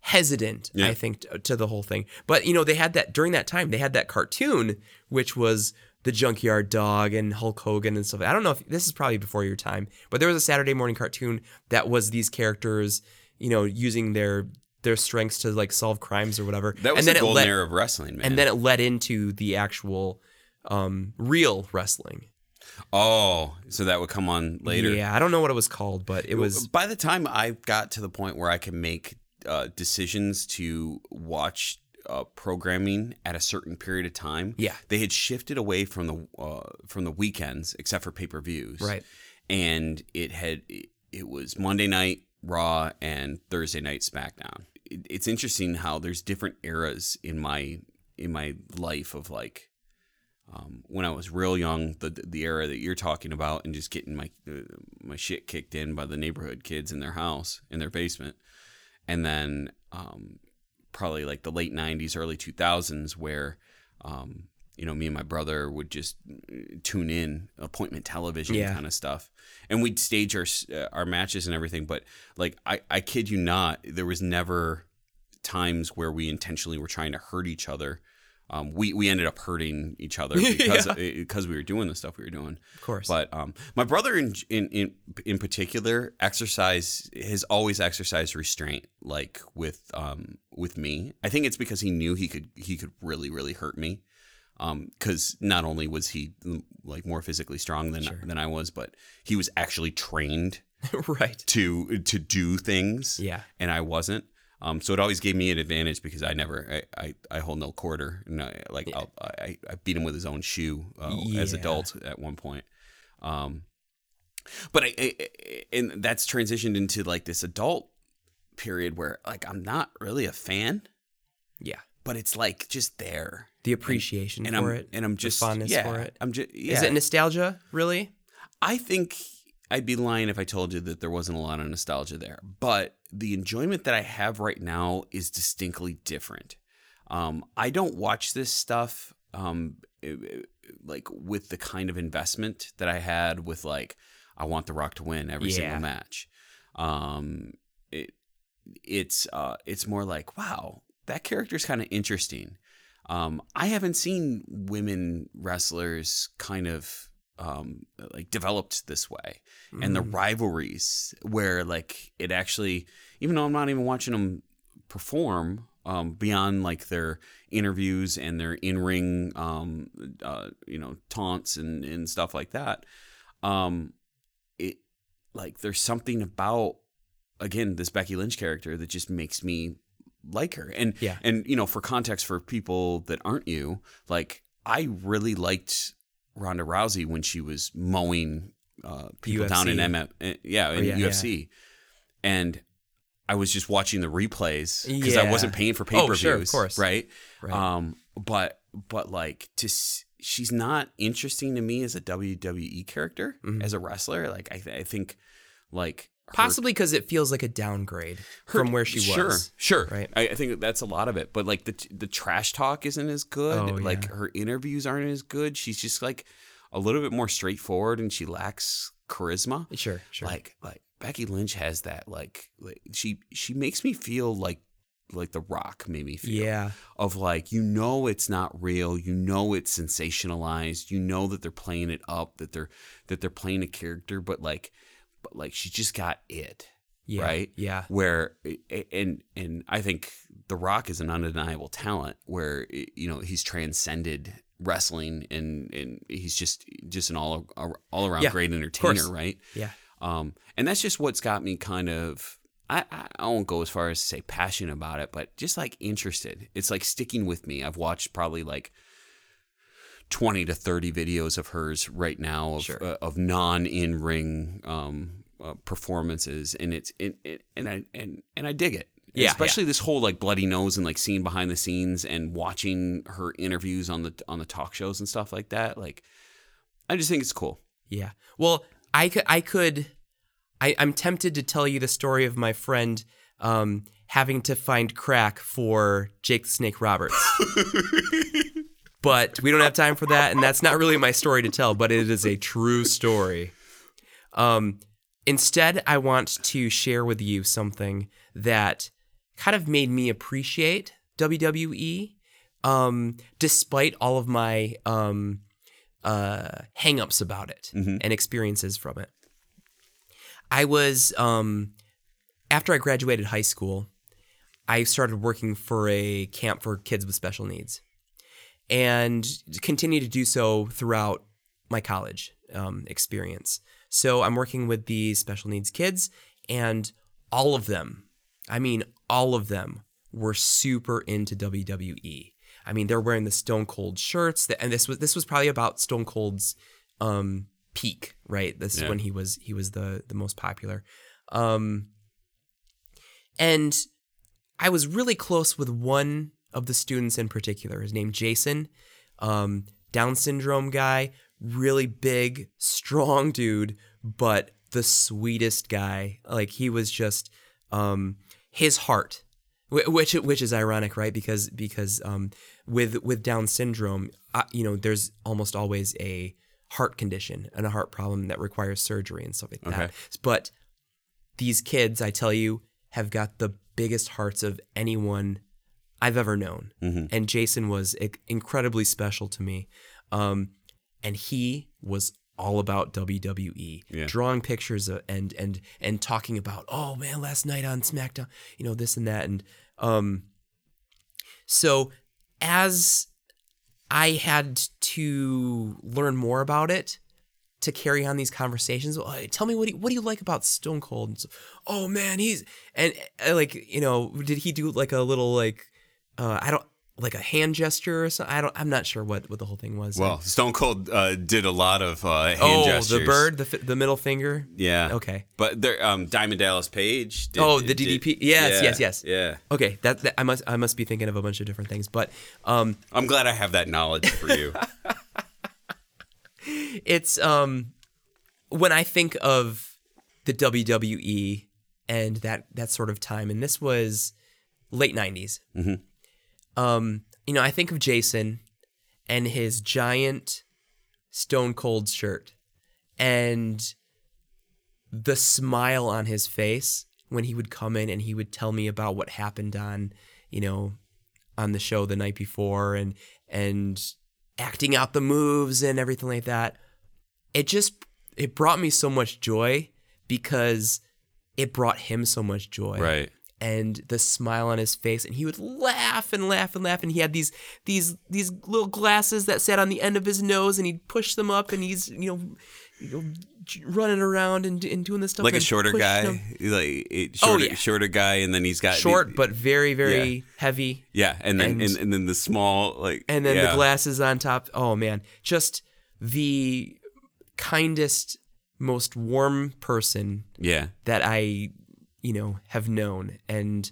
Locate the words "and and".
171.56-172.08, 238.92-239.64, 245.30-246.04, 267.94-268.46, 385.08-385.60, 385.38-386.00, 452.74-453.82, 474.46-474.84, 481.52-481.76, 481.62-481.92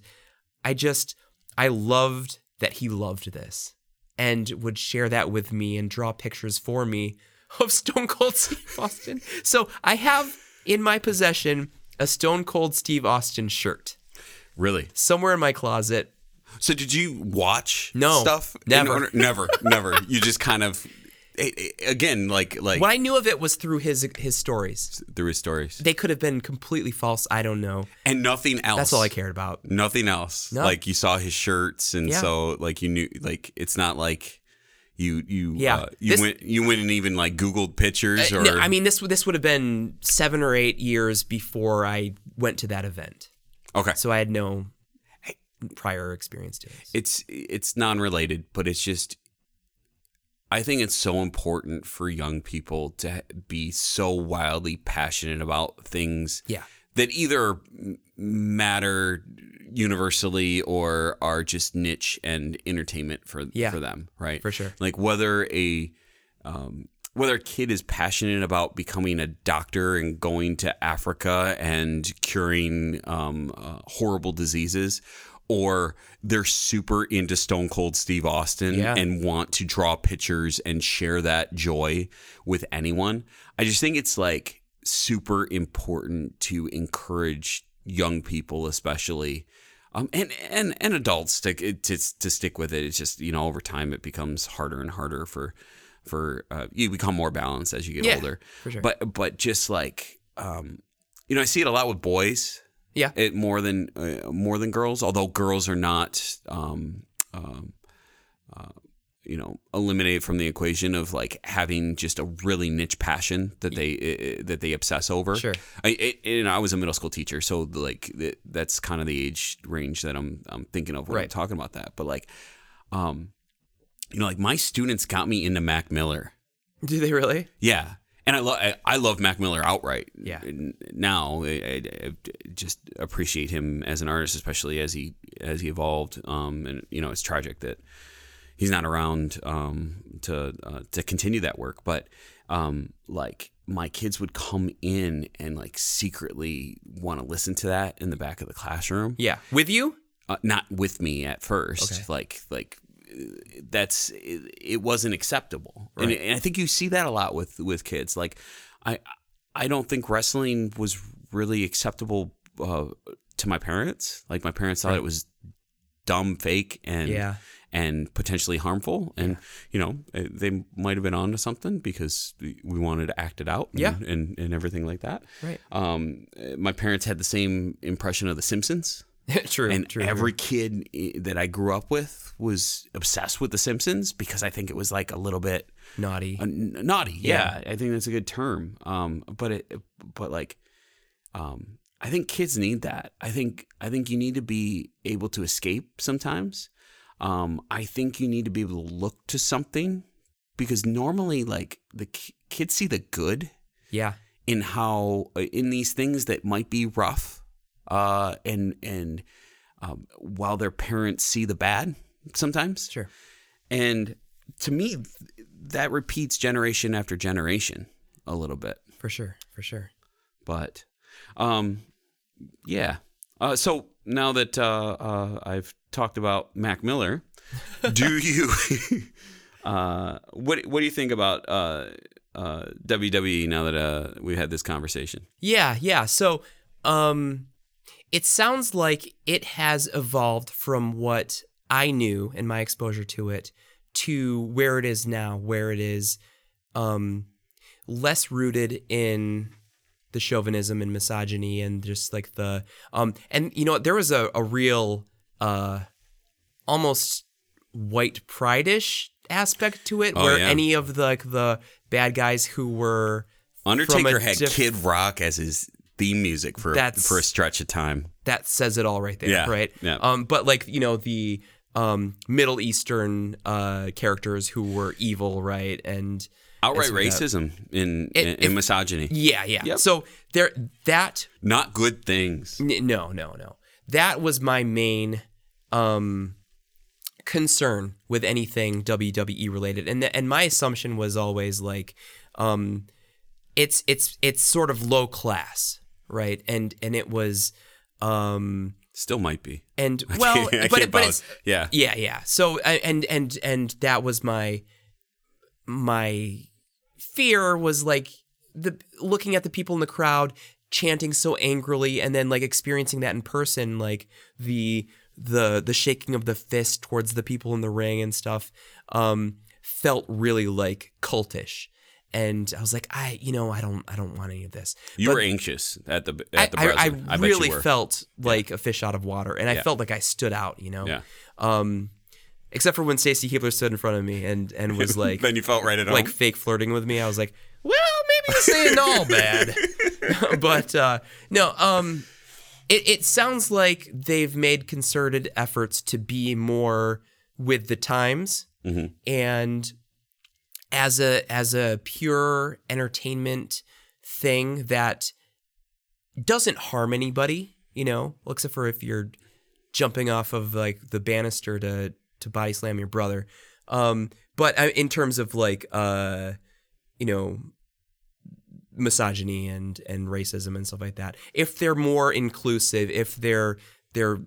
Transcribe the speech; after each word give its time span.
I 0.64 0.74
just, 0.74 1.14
I 1.56 1.68
loved 1.68 2.38
that 2.58 2.74
he 2.74 2.88
loved 2.88 3.32
this 3.32 3.74
and 4.18 4.50
would 4.62 4.78
share 4.78 5.08
that 5.08 5.30
with 5.30 5.52
me 5.52 5.76
and 5.78 5.88
draw 5.90 6.12
pictures 6.12 6.58
for 6.58 6.84
me 6.84 7.16
of 7.60 7.70
Stone 7.70 8.06
Cold 8.08 8.34
Steve 8.36 8.74
Austin. 8.78 9.20
So 9.42 9.68
I 9.84 9.94
have 9.96 10.36
in 10.66 10.82
my 10.82 10.98
possession 10.98 11.70
a 11.98 12.06
Stone 12.06 12.44
Cold 12.44 12.74
Steve 12.74 13.04
Austin 13.06 13.48
shirt 13.48 13.96
really. 14.56 14.88
somewhere 14.94 15.34
in 15.34 15.40
my 15.40 15.52
closet. 15.52 16.12
So 16.60 16.74
did 16.74 16.92
you 16.92 17.20
watch 17.20 17.92
No, 17.94 18.20
stuff? 18.20 18.56
never. 18.66 18.92
order- 18.92 19.10
never, 19.12 19.48
never. 19.62 19.94
You 20.08 20.20
just 20.20 20.40
kind 20.40 20.62
of 20.62 20.86
it- 21.36 21.58
it- 21.58 21.88
again 21.88 22.28
like 22.28 22.60
like 22.62 22.80
What 22.80 22.90
I 22.90 22.96
knew 22.96 23.16
of 23.16 23.26
it 23.26 23.40
was 23.40 23.56
through 23.56 23.78
his 23.78 24.06
his 24.18 24.36
stories. 24.36 25.02
through 25.14 25.26
his 25.28 25.38
stories 25.38 25.78
They 25.78 25.94
could 25.94 26.10
have 26.10 26.18
been 26.20 26.40
completely 26.40 26.90
false. 26.90 27.26
I 27.30 27.42
don't 27.42 27.60
know. 27.60 27.86
and 28.06 28.22
nothing 28.22 28.60
else. 28.64 28.78
That's 28.78 28.92
all 28.92 29.02
I 29.02 29.08
cared 29.08 29.30
about. 29.30 29.64
Nothing 29.68 30.08
else. 30.08 30.52
No. 30.52 30.62
Like 30.62 30.86
you 30.86 30.94
saw 30.94 31.18
his 31.18 31.32
shirts, 31.32 31.94
and 31.94 32.08
Yeah. 32.08 32.20
so 32.20 32.56
like 32.60 32.82
you 32.82 32.88
knew 32.88 33.08
like 33.20 33.52
it's 33.56 33.76
not 33.76 33.96
like 33.96 34.40
you 34.96 35.24
you 35.26 35.54
Yeah. 35.56 35.76
uh, 35.76 35.86
you 35.98 36.10
This- 36.12 36.20
went 36.20 36.42
you 36.42 36.62
went 36.66 36.80
and 36.80 36.90
even 36.90 37.16
like 37.16 37.36
Googled 37.36 37.74
pictures 37.76 38.32
Uh, 38.32 38.38
or 38.38 38.42
no, 38.44 38.58
I 38.58 38.68
mean, 38.68 38.84
this 38.84 39.00
this 39.00 39.26
would 39.26 39.34
have 39.34 39.42
been 39.42 39.94
seven 40.02 40.40
or 40.42 40.54
eight 40.54 40.78
years 40.78 41.24
before 41.24 41.84
I 41.84 42.14
went 42.36 42.58
to 42.60 42.68
that 42.68 42.84
event, 42.84 43.30
okay. 43.74 43.94
so 43.96 44.12
I 44.12 44.18
had 44.18 44.30
no 44.30 44.66
prior 45.76 46.12
experience 46.12 46.58
to 46.58 46.68
this. 46.68 46.90
it's 46.92 47.24
it's 47.28 47.76
non-related 47.76 48.44
but 48.52 48.68
it's 48.68 48.82
just 48.84 49.16
i 50.54 50.62
think 50.62 50.80
it's 50.80 50.94
so 50.94 51.20
important 51.22 51.84
for 51.86 52.08
young 52.08 52.40
people 52.40 52.90
to 52.90 53.22
be 53.48 53.70
so 53.70 54.10
wildly 54.10 54.76
passionate 54.84 55.40
about 55.42 55.84
things 55.84 56.42
Yeah. 56.46 56.62
that 56.94 57.10
either 57.10 57.60
matter 58.16 59.24
universally 59.72 60.62
or 60.62 61.16
are 61.20 61.42
just 61.42 61.74
niche 61.74 62.18
and 62.22 62.56
entertainment 62.66 63.26
for 63.26 63.44
Yeah. 63.52 63.70
for 63.70 63.80
them 63.80 64.08
right 64.18 64.40
For 64.42 64.52
sure. 64.52 64.72
like 64.80 64.96
whether 64.96 65.46
a 65.52 65.92
um, 66.44 66.88
whether 67.14 67.34
a 67.34 67.40
kid 67.40 67.70
is 67.70 67.82
passionate 67.82 68.42
about 68.42 68.74
becoming 68.76 69.18
a 69.20 69.26
doctor 69.28 69.96
and 69.96 70.18
going 70.18 70.56
to 70.58 70.84
Africa 70.84 71.56
and 71.60 72.12
curing 72.20 73.00
um, 73.04 73.52
uh, 73.56 73.78
horrible 73.86 74.32
diseases, 74.32 75.00
or 75.48 75.94
they're 76.22 76.44
super 76.44 77.04
into 77.04 77.36
Stone 77.36 77.68
Cold 77.68 77.96
Steve 77.96 78.24
Austin 78.24 78.74
Yeah. 78.74 78.94
and 78.96 79.22
want 79.22 79.52
to 79.52 79.64
draw 79.64 79.94
pictures 79.96 80.58
and 80.60 80.82
share 80.82 81.20
that 81.22 81.54
joy 81.54 82.08
with 82.46 82.64
anyone. 82.72 83.24
I 83.58 83.64
just 83.64 83.80
think 83.80 83.96
it's 83.96 84.16
like 84.16 84.62
super 84.84 85.46
important 85.50 86.38
to 86.40 86.66
encourage 86.68 87.66
young 87.84 88.22
people, 88.22 88.66
especially. 88.66 89.46
Um, 89.96 90.08
and, 90.12 90.32
and 90.50 90.74
and 90.80 90.92
adults 90.92 91.40
to, 91.42 91.54
to 91.54 91.72
to 92.18 92.30
stick 92.30 92.58
with 92.58 92.72
it. 92.72 92.84
It's 92.84 92.98
just 92.98 93.20
you 93.20 93.30
know 93.30 93.46
over 93.46 93.60
time 93.60 93.92
it 93.92 94.02
becomes 94.02 94.46
harder 94.46 94.80
and 94.80 94.90
harder 94.90 95.24
for 95.24 95.54
for 96.04 96.44
uh, 96.50 96.66
you 96.72 96.90
become 96.90 97.14
more 97.14 97.30
balanced 97.30 97.72
as 97.72 97.86
you 97.86 97.94
get 97.94 98.04
Yeah, 98.04 98.16
older. 98.16 98.40
for 98.64 98.72
sure. 98.72 98.82
But 98.82 99.12
but 99.14 99.36
just 99.36 99.70
like 99.70 100.18
um, 100.36 100.80
you 101.28 101.36
know, 101.36 101.42
I 101.42 101.44
see 101.44 101.60
it 101.60 101.68
a 101.68 101.70
lot 101.70 101.86
with 101.86 102.02
boys. 102.02 102.60
Yeah. 102.94 103.10
It 103.16 103.34
more 103.34 103.60
than 103.60 103.90
uh, 103.96 104.30
more 104.30 104.58
than 104.58 104.70
girls. 104.70 105.02
Although 105.02 105.26
girls 105.26 105.68
are 105.68 105.76
not, 105.76 106.36
um, 106.48 107.02
um, 107.32 107.72
uh, 108.56 108.68
you 109.24 109.36
know, 109.36 109.58
eliminated 109.72 110.22
from 110.22 110.38
the 110.38 110.46
equation 110.46 110.94
of 110.94 111.12
like 111.12 111.40
having 111.44 111.96
just 111.96 112.18
a 112.18 112.24
really 112.44 112.70
niche 112.70 112.98
passion 112.98 113.52
that 113.60 113.74
they 113.74 114.38
uh, 114.38 114.42
that 114.46 114.60
they 114.60 114.72
obsess 114.72 115.10
over. 115.10 115.34
Sure. 115.36 115.54
I, 115.82 115.96
it, 115.98 116.18
and 116.24 116.48
I 116.48 116.58
was 116.58 116.72
a 116.72 116.76
middle 116.76 116.94
school 116.94 117.10
teacher, 117.10 117.40
so 117.40 117.62
like 117.72 118.12
th- 118.16 118.38
that's 118.44 118.80
kind 118.80 119.00
of 119.00 119.06
the 119.06 119.26
age 119.26 119.58
range 119.66 120.02
that 120.02 120.14
I'm 120.14 120.42
I'm 120.48 120.66
thinking 120.66 120.94
of 120.94 121.08
when 121.08 121.22
I'm 121.22 121.28
talking 121.28 121.56
about 121.56 121.72
that. 121.72 121.92
But 121.96 122.06
like, 122.06 122.28
um, 122.92 123.30
you 124.12 124.20
know, 124.20 124.26
like 124.26 124.38
my 124.38 124.56
students 124.56 125.06
got 125.06 125.26
me 125.26 125.44
into 125.44 125.60
Mac 125.60 125.90
Miller. 125.90 126.32
Do 126.84 127.00
they 127.00 127.12
really? 127.12 127.48
Yeah, 127.60 127.94
and 128.26 128.36
I 128.36 128.40
love 128.40 128.58
I, 128.60 128.74
I 128.84 128.96
love 128.96 129.20
Mac 129.20 129.38
Miller 129.40 129.64
outright. 129.64 130.10
Yeah. 130.16 130.40
Now 130.92 131.42
I, 131.44 131.82
I, 132.04 132.12
just 132.54 132.80
appreciate 132.98 133.50
him 133.50 133.82
as 133.82 134.02
an 134.02 134.08
artist, 134.08 134.34
especially 134.34 134.80
as 134.80 134.92
he 134.92 135.14
as 135.40 135.60
he 135.60 135.68
evolved. 135.68 136.20
Um, 136.24 136.66
and 136.66 136.86
you 136.90 137.00
know, 137.00 137.10
it's 137.10 137.22
tragic 137.22 137.60
that 137.60 137.78
he's 138.56 138.70
not 138.70 138.84
around 138.84 139.38
um, 139.42 140.02
to 140.22 140.54
uh, 140.62 140.80
to 140.92 141.02
continue 141.02 141.40
that 141.40 141.58
work. 141.58 141.84
But 141.84 142.08
um, 142.48 142.92
like 143.08 143.50
my 143.66 143.88
kids 143.88 144.20
would 144.20 144.32
come 144.34 144.70
in 144.82 145.28
and 145.38 145.56
like 145.56 145.78
secretly 145.78 146.76
want 146.84 147.20
to 147.20 147.26
listen 147.26 147.54
to 147.56 147.68
that 147.68 147.98
in 148.00 148.10
the 148.10 148.16
back 148.16 148.40
of 148.42 148.48
the 148.48 148.54
classroom 148.54 149.16
Yeah. 149.18 149.38
With 149.50 149.70
you? 149.70 149.96
uh, 150.28 150.36
not 150.42 150.64
with 150.70 151.00
me 151.00 151.24
at 151.24 151.42
first. 151.42 151.92
Okay. 151.92 152.02
Like 152.08 152.40
like 152.50 152.78
that's 153.70 154.10
it, 154.10 154.54
it 154.60 154.82
wasn't 154.82 155.14
acceptable, 155.14 155.90
and, 155.96 156.10
and 156.12 156.34
I 156.34 156.38
think 156.38 156.58
you 156.58 156.66
see 156.66 156.88
that 156.88 157.06
a 157.06 157.10
lot 157.10 157.34
with 157.34 157.58
with 157.60 157.84
kids. 157.84 158.16
Like 158.16 158.36
I 158.84 158.98
I 159.54 159.68
don't 159.68 159.88
think 159.88 160.08
wrestling 160.08 160.72
was 160.76 161.00
really 161.32 161.64
acceptable 161.64 162.34
uh, 162.60 162.86
to 163.36 163.48
my 163.48 163.58
parents. 163.58 164.24
Like 164.28 164.44
my 164.44 164.50
parents 164.52 164.82
thought 164.82 164.94
it 164.94 165.02
was 165.02 165.26
dumb, 166.06 166.36
fake, 166.36 166.80
and 166.84 167.08
Yeah. 167.08 167.36
and 167.72 168.12
potentially 168.14 168.58
harmful. 168.58 169.14
And 169.16 169.36
you 169.70 169.80
know 169.80 169.98
eh, 170.12 170.28
they 170.30 170.64
might 170.76 170.96
have 170.96 171.02
been 171.04 171.14
onto 171.14 171.36
something 171.36 171.78
because 171.78 172.34
we 172.40 172.60
we 172.64 172.78
wanted 172.78 173.06
to 173.06 173.20
act 173.20 173.40
it 173.40 173.48
out. 173.48 173.68
And, 173.72 173.80
Yeah. 173.80 173.94
and 174.06 174.38
and 174.38 174.52
everything 174.54 174.86
like 174.86 175.00
that. 175.00 175.22
Right. 175.42 175.60
Um, 175.72 176.26
eh, 176.36 176.56
my 176.58 176.72
parents 176.72 177.04
had 177.06 177.18
the 177.18 177.24
same 177.24 177.78
impression 177.82 178.28
of 178.28 178.36
The 178.36 178.42
Simpsons 178.42 179.04
true. 179.46 179.70
and 179.70 179.88
true. 179.88 180.02
every 180.02 180.32
kid 180.32 180.88
that 181.20 181.38
I 181.38 181.46
grew 181.46 181.74
up 181.74 181.90
with 181.90 182.34
was 182.38 182.86
obsessed 182.94 183.40
with 183.40 183.50
The 183.50 183.58
Simpsons 183.58 184.12
because 184.12 184.42
I 184.42 184.50
think 184.50 184.70
it 184.70 184.76
was 184.76 184.92
like 184.92 185.12
a 185.12 185.18
little 185.18 185.40
bit 185.40 185.70
naughty. 185.96 186.38
uh, 186.40 186.46
naughty. 186.46 187.16
Yeah, 187.18 187.62
I 187.66 187.76
think 187.76 187.92
that's 187.92 188.06
a 188.06 188.10
good 188.10 188.26
term. 188.26 188.76
Um, 188.84 189.24
but 189.26 189.52
it, 189.52 189.72
but 190.14 190.30
like, 190.30 190.56
um, 191.34 191.78
I 192.00 192.08
think 192.10 192.28
kids 192.28 192.58
need 192.58 192.82
that. 192.82 193.12
I 193.20 193.30
think 193.30 193.66
I 193.80 193.88
think 193.88 194.10
you 194.10 194.18
need 194.18 194.34
to 194.34 194.42
be 194.42 194.90
able 195.04 195.28
to 195.30 195.42
escape 195.42 196.00
sometimes. 196.00 196.70
Um, 197.20 197.60
I 197.70 197.84
think 197.84 198.20
you 198.20 198.28
need 198.28 198.44
to 198.44 198.50
be 198.50 198.62
able 198.62 198.86
to 198.86 198.94
look 198.94 199.26
to 199.28 199.38
something 199.38 200.02
because 200.56 200.84
normally, 200.84 201.44
like 201.44 201.78
the 201.92 202.06
ki- 202.06 202.34
kids 202.50 202.74
see 202.74 202.86
the 202.86 202.98
good 202.98 203.50
yeah. 203.90 204.14
in 204.46 204.60
how 204.60 205.30
in 205.36 205.70
these 205.70 205.92
things 205.92 206.26
that 206.26 206.44
might 206.44 206.70
be 206.70 206.86
rough 206.86 207.43
uh 207.88 208.34
and 208.44 208.74
and 208.82 209.22
um, 209.82 210.06
while 210.18 210.56
their 210.56 210.70
parents 210.70 211.24
see 211.24 211.44
the 211.44 211.54
bad 211.54 211.94
sometimes 212.34 212.88
Sure. 212.90 213.08
and 213.70 214.16
to 214.60 214.70
me 214.70 214.96
that 215.68 215.90
repeats 215.90 216.38
generation 216.38 216.94
after 216.94 217.16
generation 217.16 217.86
a 218.26 218.34
little 218.34 218.56
bit 218.56 218.78
For 218.98 219.08
sure. 219.08 219.36
For 219.54 219.62
sure. 219.62 219.90
but 220.44 220.84
um 221.36 221.82
yeah 222.66 222.96
uh, 223.40 223.56
so 223.56 223.86
now 224.06 224.32
that 224.32 224.56
uh, 224.58 224.96
uh, 225.00 225.40
I've 225.44 225.74
talked 225.90 226.18
about 226.18 226.54
Mac 226.54 226.84
Miller, 226.84 227.22
do 227.92 228.16
you 228.18 228.48
uh, 229.64 230.18
what 230.32 230.64
what 230.66 230.80
do 230.80 230.84
you 230.84 230.90
think 230.90 231.10
about 231.12 231.48
uh, 231.48 231.86
uh, 232.34 232.66
WWE 232.86 233.48
now 233.48 233.64
that 233.64 233.74
uh, 233.74 234.10
we 234.20 234.36
had 234.36 234.50
this 234.50 234.62
conversation? 234.62 235.26
Yeah, 235.40 235.76
yeah. 235.80 236.04
So, 236.06 236.42
um, 236.84 237.48
it 238.12 238.24
sounds 238.24 238.74
like 238.74 239.14
it 239.26 239.44
has 239.44 239.88
evolved 239.94 240.50
from 240.50 240.92
what 240.92 241.42
I 241.70 241.90
knew 241.90 242.32
and 242.36 242.46
my 242.46 242.60
exposure 242.60 243.04
to 243.04 243.30
it 243.30 243.50
to 243.94 244.40
where 244.40 244.78
it 244.78 244.84
is 244.84 245.06
now, 245.06 245.36
where 245.36 245.70
it 245.72 245.78
is 245.80 246.18
um, 246.74 247.26
less 247.86 248.30
rooted 248.30 248.82
in 248.88 249.50
the 250.12 250.20
chauvinism 250.20 250.80
and 250.80 250.92
misogyny 250.92 251.60
and 251.60 251.82
just 251.82 252.12
like 252.12 252.32
the 252.36 252.64
um 252.92 253.14
and 253.32 253.50
you 253.56 253.64
know 253.64 253.78
there 253.78 253.96
was 253.96 254.12
a, 254.12 254.30
a 254.32 254.44
real 254.44 255.04
uh 255.40 255.80
almost 256.68 257.24
white 257.72 258.24
pride-ish 258.28 259.10
aspect 259.28 259.84
to 259.84 260.02
it 260.02 260.12
Oh, 260.14 260.22
where 260.22 260.38
yeah. 260.38 260.46
any 260.48 260.72
of 260.74 260.94
the 260.94 261.02
like 261.02 261.28
the 261.28 261.58
bad 261.90 262.14
guys 262.14 262.44
who 262.46 262.68
were 262.68 263.26
Undertaker 263.66 264.20
had 264.20 264.36
diff- 264.36 264.54
Kid 264.54 264.76
Rock 264.84 265.20
as 265.20 265.36
his 265.36 265.68
theme 265.98 266.22
music 266.22 266.58
for 266.58 266.74
That's- 266.74 267.06
for 267.06 267.18
a 267.18 267.22
stretch 267.22 267.60
of 267.60 267.66
time. 267.66 268.06
that 268.24 268.46
says 268.48 268.78
it 268.78 268.86
all 268.86 269.00
right 269.02 269.18
there, 269.18 269.28
Yeah, 269.30 269.48
right? 269.50 269.72
yeah. 269.82 269.96
Um, 270.00 270.24
but 270.24 270.44
like 270.46 270.66
you 270.68 270.80
know 270.80 270.96
the 270.96 271.42
um 271.74 272.16
Middle 272.28 272.60
Eastern 272.60 273.36
uh 273.44 273.90
characters 273.96 274.48
who 274.48 274.62
were 274.72 274.94
evil, 274.98 275.42
right? 275.42 275.80
And 275.84 276.26
Outright 276.62 276.88
It's- 276.90 277.20
racism 277.20 277.50
in, 277.72 278.10
It- 278.14 278.38
in, 278.38 278.44
in 278.46 278.54
misogyny. 278.54 279.08
yeah, 279.10 279.44
yeah. 279.44 279.62
Yep. 279.64 279.78
So 279.78 280.04
there, 280.32 280.50
that 280.86 281.28
Not 281.42 281.74
good 281.74 282.04
things. 282.06 282.58
n- 282.60 282.86
no, 282.86 283.12
no, 283.12 283.34
no. 283.38 283.56
That 283.88 284.22
was 284.22 284.40
my 284.40 284.64
main 284.64 285.20
um 285.72 286.36
concern 287.24 287.94
with 288.08 288.24
anything 288.24 288.82
WWE 288.82 289.50
related, 289.50 289.88
and 289.88 290.02
the, 290.02 290.14
and 290.16 290.28
my 290.28 290.42
assumption 290.42 290.96
was 290.96 291.16
always 291.16 291.60
like, 291.60 291.94
um, 292.36 292.86
it's 293.56 293.82
it's 293.86 294.16
it's 294.22 294.42
sort 294.42 294.70
of 294.70 294.82
low 294.82 295.06
class, 295.06 295.80
right? 296.14 296.40
And 296.48 296.74
and 296.80 296.96
it 296.96 297.10
was, 297.10 297.52
um, 298.00 298.74
Still 298.94 299.18
might 299.18 299.42
be. 299.42 299.64
and 299.76 300.02
well, 300.18 300.48
I 300.52 300.68
but 300.70 300.90
but 300.90 301.22
yeah. 301.44 301.68
Yeah, 301.72 301.94
yeah. 301.96 302.20
So 302.24 302.60
I- 302.64 302.80
and 302.84 303.04
and 303.06 303.36
and 303.42 303.70
that 303.80 304.02
was 304.02 304.22
my 304.24 304.62
my 305.66 306.38
fear 306.98 307.56
was 307.56 307.84
like 307.84 308.08
the 308.54 308.78
looking 309.00 309.34
at 309.34 309.42
the 309.42 309.50
people 309.50 309.74
in 309.74 309.80
the 309.80 309.86
crowd 309.86 310.32
chanting 310.70 311.12
so 311.12 311.36
angrily 311.36 312.00
and 312.00 312.14
then 312.14 312.28
like 312.28 312.42
experiencing 312.42 313.00
that 313.00 313.14
in 313.14 313.22
person 313.22 313.78
like 313.78 314.08
the 314.38 314.86
the 315.16 315.62
the 315.64 315.72
shaking 315.74 316.14
of 316.14 316.24
the 316.24 316.34
fist 316.34 316.82
towards 316.82 317.14
the 317.14 317.22
people 317.22 317.54
in 317.54 317.60
the 317.60 317.70
ring 317.70 318.02
and 318.02 318.14
stuff 318.14 318.50
um 318.90 319.36
felt 319.62 320.04
really 320.08 320.46
like 320.48 320.92
cultish 321.00 321.66
and 322.14 322.50
I 322.56 322.60
was 322.62 322.72
like 322.72 322.86
I 322.90 323.18
you 323.20 323.32
know 323.32 323.50
I 323.50 323.60
don't 323.60 323.82
I 323.86 323.96
don't 323.96 324.14
want 324.16 324.30
any 324.32 324.44
of 324.44 324.52
this 324.52 324.74
You 324.96 325.08
But- 325.08 325.14
were 325.16 325.20
anxious 325.20 325.76
at 325.86 326.06
the 326.06 326.24
I, 326.32 326.42
at 326.44 326.52
the 326.52 326.60
I, 326.60 326.66
presser. 326.88 327.04
I 327.08 327.16
really 327.16 327.50
felt 327.50 328.04
like 328.18 328.50
a 328.50 328.56
fish 328.58 328.82
out 328.82 328.94
of 328.94 329.04
water, 329.04 329.34
and 329.34 329.48
I 329.50 329.54
Yeah. 329.54 329.62
felt 329.62 329.78
like 329.78 329.90
I 329.90 329.98
stood 329.98 330.32
out, 330.32 330.60
you 330.60 330.70
know. 330.70 330.86
Yeah. 330.86 331.00
Um, 331.38 331.90
except 332.52 332.76
for 332.76 332.84
when 332.84 332.96
Stacy 332.98 333.28
Keibler 333.28 333.52
stood 333.52 333.72
in 333.72 333.78
front 333.78 333.96
of 333.98 334.04
me 334.04 334.24
and 334.24 334.50
and 334.52 334.78
was 334.78 334.96
like 335.06 335.20
then 335.20 335.36
you 335.36 335.42
felt 335.42 335.64
right 335.64 335.78
at 335.78 335.86
home. 335.88 335.94
like 335.94 336.08
fake 336.08 336.36
flirting 336.36 336.72
with 336.72 336.86
me. 336.86 337.00
I 337.00 337.06
was 337.06 337.18
like, 337.18 337.34
well, 337.62 337.74
maybe 338.08 338.34
this 338.38 338.48
ain't 338.54 338.78
all 338.78 339.04
bad. 339.04 339.54
but 340.40 340.74
uh, 340.74 341.00
no, 341.30 341.52
um, 341.58 342.04
it 342.68 342.88
it 342.88 343.04
sounds 343.04 343.50
like 343.50 343.90
they've 343.92 344.36
made 344.36 344.68
concerted 344.68 345.30
efforts 345.36 345.82
to 345.82 345.98
be 345.98 346.34
more 346.34 347.00
with 347.36 347.66
the 347.68 347.76
times 347.76 348.46
Mhm. 348.64 348.92
and 349.06 349.72
as 350.74 350.98
a 350.98 351.30
as 351.32 351.54
a 351.54 351.80
pure 351.84 352.58
entertainment 352.68 353.62
thing 354.04 354.64
that 354.64 355.12
doesn't 356.22 356.58
harm 356.58 356.92
anybody, 356.92 357.56
you 357.72 357.84
know, 357.84 358.16
except 358.28 358.52
for 358.52 358.66
if 358.66 358.82
you're 358.82 359.10
jumping 359.72 360.10
off 360.10 360.32
of 360.32 360.54
like 360.54 360.90
the 360.90 361.00
banister 361.00 361.58
to 361.60 361.94
to 362.20 362.30
body 362.30 362.52
slam 362.52 362.78
your 362.78 362.88
brother. 362.88 363.26
Um, 363.68 364.10
but 364.36 364.58
uh, 364.58 364.70
in 364.74 364.88
terms 364.88 365.18
of 365.18 365.34
like 365.34 365.64
uh, 365.70 366.32
you 366.98 367.06
know, 367.06 367.38
misogyny 368.74 369.48
and 369.48 369.80
and 369.88 370.08
racism 370.08 370.56
and 370.56 370.66
stuff 370.66 370.80
like 370.80 370.96
that, 370.96 371.16
if 371.32 371.56
they're 371.56 371.76
more 371.76 372.12
inclusive, 372.12 372.90
if 372.90 373.14
they're 373.14 373.58
they're 373.92 374.18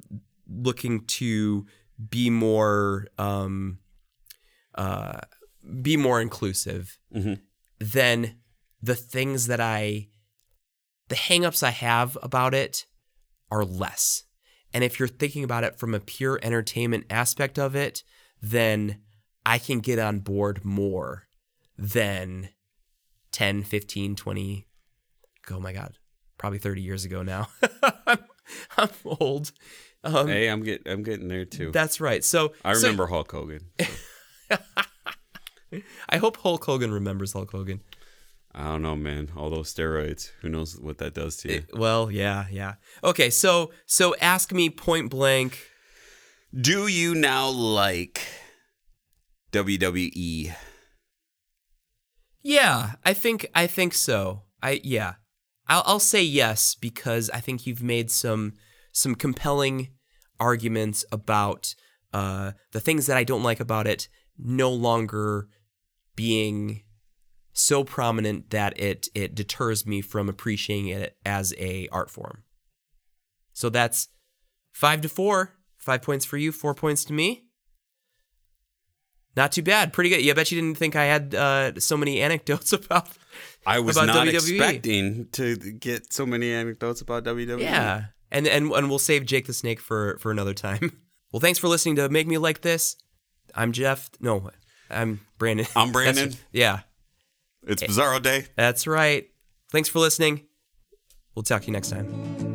looking 0.49 1.05
to 1.05 1.65
be 2.09 2.29
more 2.29 3.07
um, 3.17 3.79
uh, 4.75 5.19
be 5.81 5.97
more 5.97 6.21
inclusive, 6.21 6.97
then 7.79 8.35
the 8.81 8.95
things 8.95 9.47
that 9.47 9.59
I 9.59 10.07
the 11.09 11.15
hangups 11.15 11.63
I 11.63 11.69
have 11.71 12.17
about 12.21 12.53
it 12.53 12.85
are 13.49 13.63
less. 13.63 14.23
And 14.73 14.83
if 14.83 14.99
you're 14.99 15.07
thinking 15.07 15.43
about 15.43 15.63
it 15.63 15.79
from 15.79 15.93
a 15.93 15.99
pure 15.99 16.37
entertainment 16.43 17.05
aspect 17.09 17.57
of 17.57 17.75
it, 17.75 18.03
then 18.41 18.99
I 19.45 19.57
can 19.57 19.79
get 19.79 19.99
on 19.99 20.19
board 20.19 20.65
more 20.65 21.27
than 21.77 22.49
10, 23.31 23.63
15, 23.63 24.15
20, 24.17 24.67
oh 25.51 25.59
my 25.61 25.71
God, 25.71 25.97
probably 26.37 26.59
30 26.59 26.81
years 26.81 27.05
ago 27.05 27.23
now. 27.23 27.47
I'm, 28.05 28.19
I'm 28.77 28.89
old. 29.05 29.51
Um, 30.03 30.27
Hey, 30.27 30.47
I'm 30.47 30.61
get 30.63 30.81
I'm 30.85 31.03
getting 31.03 31.27
there 31.29 31.45
too. 31.45 31.71
that's 31.71 31.99
right. 32.01 32.23
So 32.23 32.53
I 32.65 32.73
so 32.73 32.81
remember 32.81 33.07
Hulk 33.07 33.31
Hogan. 33.31 33.61
so. 33.79 34.57
I 36.09 36.17
hope 36.17 36.37
Hulk 36.37 36.63
Hogan 36.65 36.91
remembers 36.91 37.33
Hulk 37.33 37.51
Hogan. 37.51 37.81
I 38.53 38.63
don't 38.63 38.81
know, 38.81 38.95
man. 38.95 39.29
All 39.35 39.49
those 39.49 39.73
steroids. 39.73 40.31
Who 40.41 40.49
knows 40.49 40.79
what 40.79 40.97
that 40.97 41.13
does 41.13 41.37
to 41.37 41.53
you? 41.53 41.63
Well, 41.73 42.09
yeah, 42.09 42.45
yeah. 42.49 42.75
Okay, 43.03 43.29
so 43.29 43.71
so 43.85 44.15
ask 44.19 44.51
me 44.51 44.69
point 44.69 45.09
blank. 45.09 45.59
Do 46.59 46.87
you 46.87 47.13
now 47.13 47.49
like? 47.49 48.21
WWE? 49.51 50.53
Yeah, 52.41 52.93
I 53.03 53.13
think 53.13 53.47
I 53.53 53.67
think 53.67 53.93
so. 53.93 54.43
I 54.61 54.81
yeah, 54.83 55.15
I'll 55.67 55.83
I'll 55.85 55.99
say 55.99 56.23
yes 56.23 56.75
because 56.75 57.29
I 57.29 57.39
think 57.39 57.67
you've 57.67 57.83
made 57.83 58.09
some 58.09 58.53
some 58.91 59.15
compelling 59.15 59.89
arguments 60.39 61.05
about 61.11 61.75
uh, 62.13 62.53
the 62.71 62.79
things 62.79 63.05
that 63.07 63.17
I 63.17 63.23
don't 63.23 63.43
like 63.43 63.59
about 63.59 63.87
it 63.87 64.07
no 64.37 64.71
longer 64.71 65.47
being 66.17 66.83
so 67.53 67.85
prominent 67.85 68.49
that 68.49 68.77
it 68.77 69.07
it 69.15 69.33
deters 69.33 69.85
me 69.85 70.01
from 70.01 70.27
appreciating 70.27 70.89
it 70.89 71.15
as 71.25 71.53
a 71.57 71.87
art 71.93 72.11
form. 72.11 72.43
So 73.53 73.69
that's 73.69 74.09
five 74.73 74.99
to 75.01 75.09
four. 75.09 75.53
Five 75.77 76.01
points 76.01 76.25
for 76.25 76.35
you, 76.35 76.51
four 76.51 76.75
points 76.75 77.05
to 77.05 77.13
me. 77.13 77.45
Not 79.37 79.51
too 79.53 79.61
bad. 79.61 79.93
Pretty 79.93 80.09
good. 80.09 80.21
Yeah, 80.25 80.31
I 80.31 80.35
bet 80.35 80.51
you 80.51 80.59
didn't 80.59 80.77
think 80.77 80.95
I 80.95 81.05
had 81.05 81.33
uh, 81.35 81.79
so 81.79 81.95
many 81.95 82.21
anecdotes 82.27 82.73
about. 82.73 83.07
I 83.65 83.79
was 83.79 83.95
About 83.95 84.07
not 84.07 84.27
WWE. 84.27 84.33
expecting 84.33 85.27
to 85.33 85.55
get 85.55 86.11
so 86.11 86.25
many 86.25 86.51
anecdotes 86.51 87.01
about. 87.01 87.23
WWE. 87.23 87.61
Yeah, 87.61 88.05
and 88.31 88.47
and 88.47 88.71
and 88.71 88.89
we'll 88.89 88.99
save 88.99 89.25
Jake 89.25 89.45
the 89.45 89.53
Snake 89.53 89.79
for 89.79 90.17
for 90.19 90.31
another 90.31 90.53
time. 90.53 90.91
Well, 91.33 91.41
thanks 91.41 91.59
for 91.59 91.67
listening 91.67 91.97
to 91.97 92.07
Make 92.07 92.25
Me 92.25 92.37
Like 92.37 92.61
This. 92.61 92.95
I'm 93.53 93.73
Jeff. 93.73 94.09
No, 94.21 94.49
I'm 94.89 95.21
Brandon. 95.37 95.65
I'm 95.75 95.91
Brandon. 95.91 96.33
Yeah, 96.51 96.81
It's 97.65 97.83
Bizarro 97.83 98.21
Day. 98.21 98.45
that's 98.55 98.87
right. 98.87 99.27
Thanks 99.71 99.89
for 99.89 99.99
listening. 99.99 100.43
We'll 101.35 101.43
talk 101.43 101.61
to 101.61 101.67
you 101.67 101.73
next 101.73 101.89
time. 101.89 102.46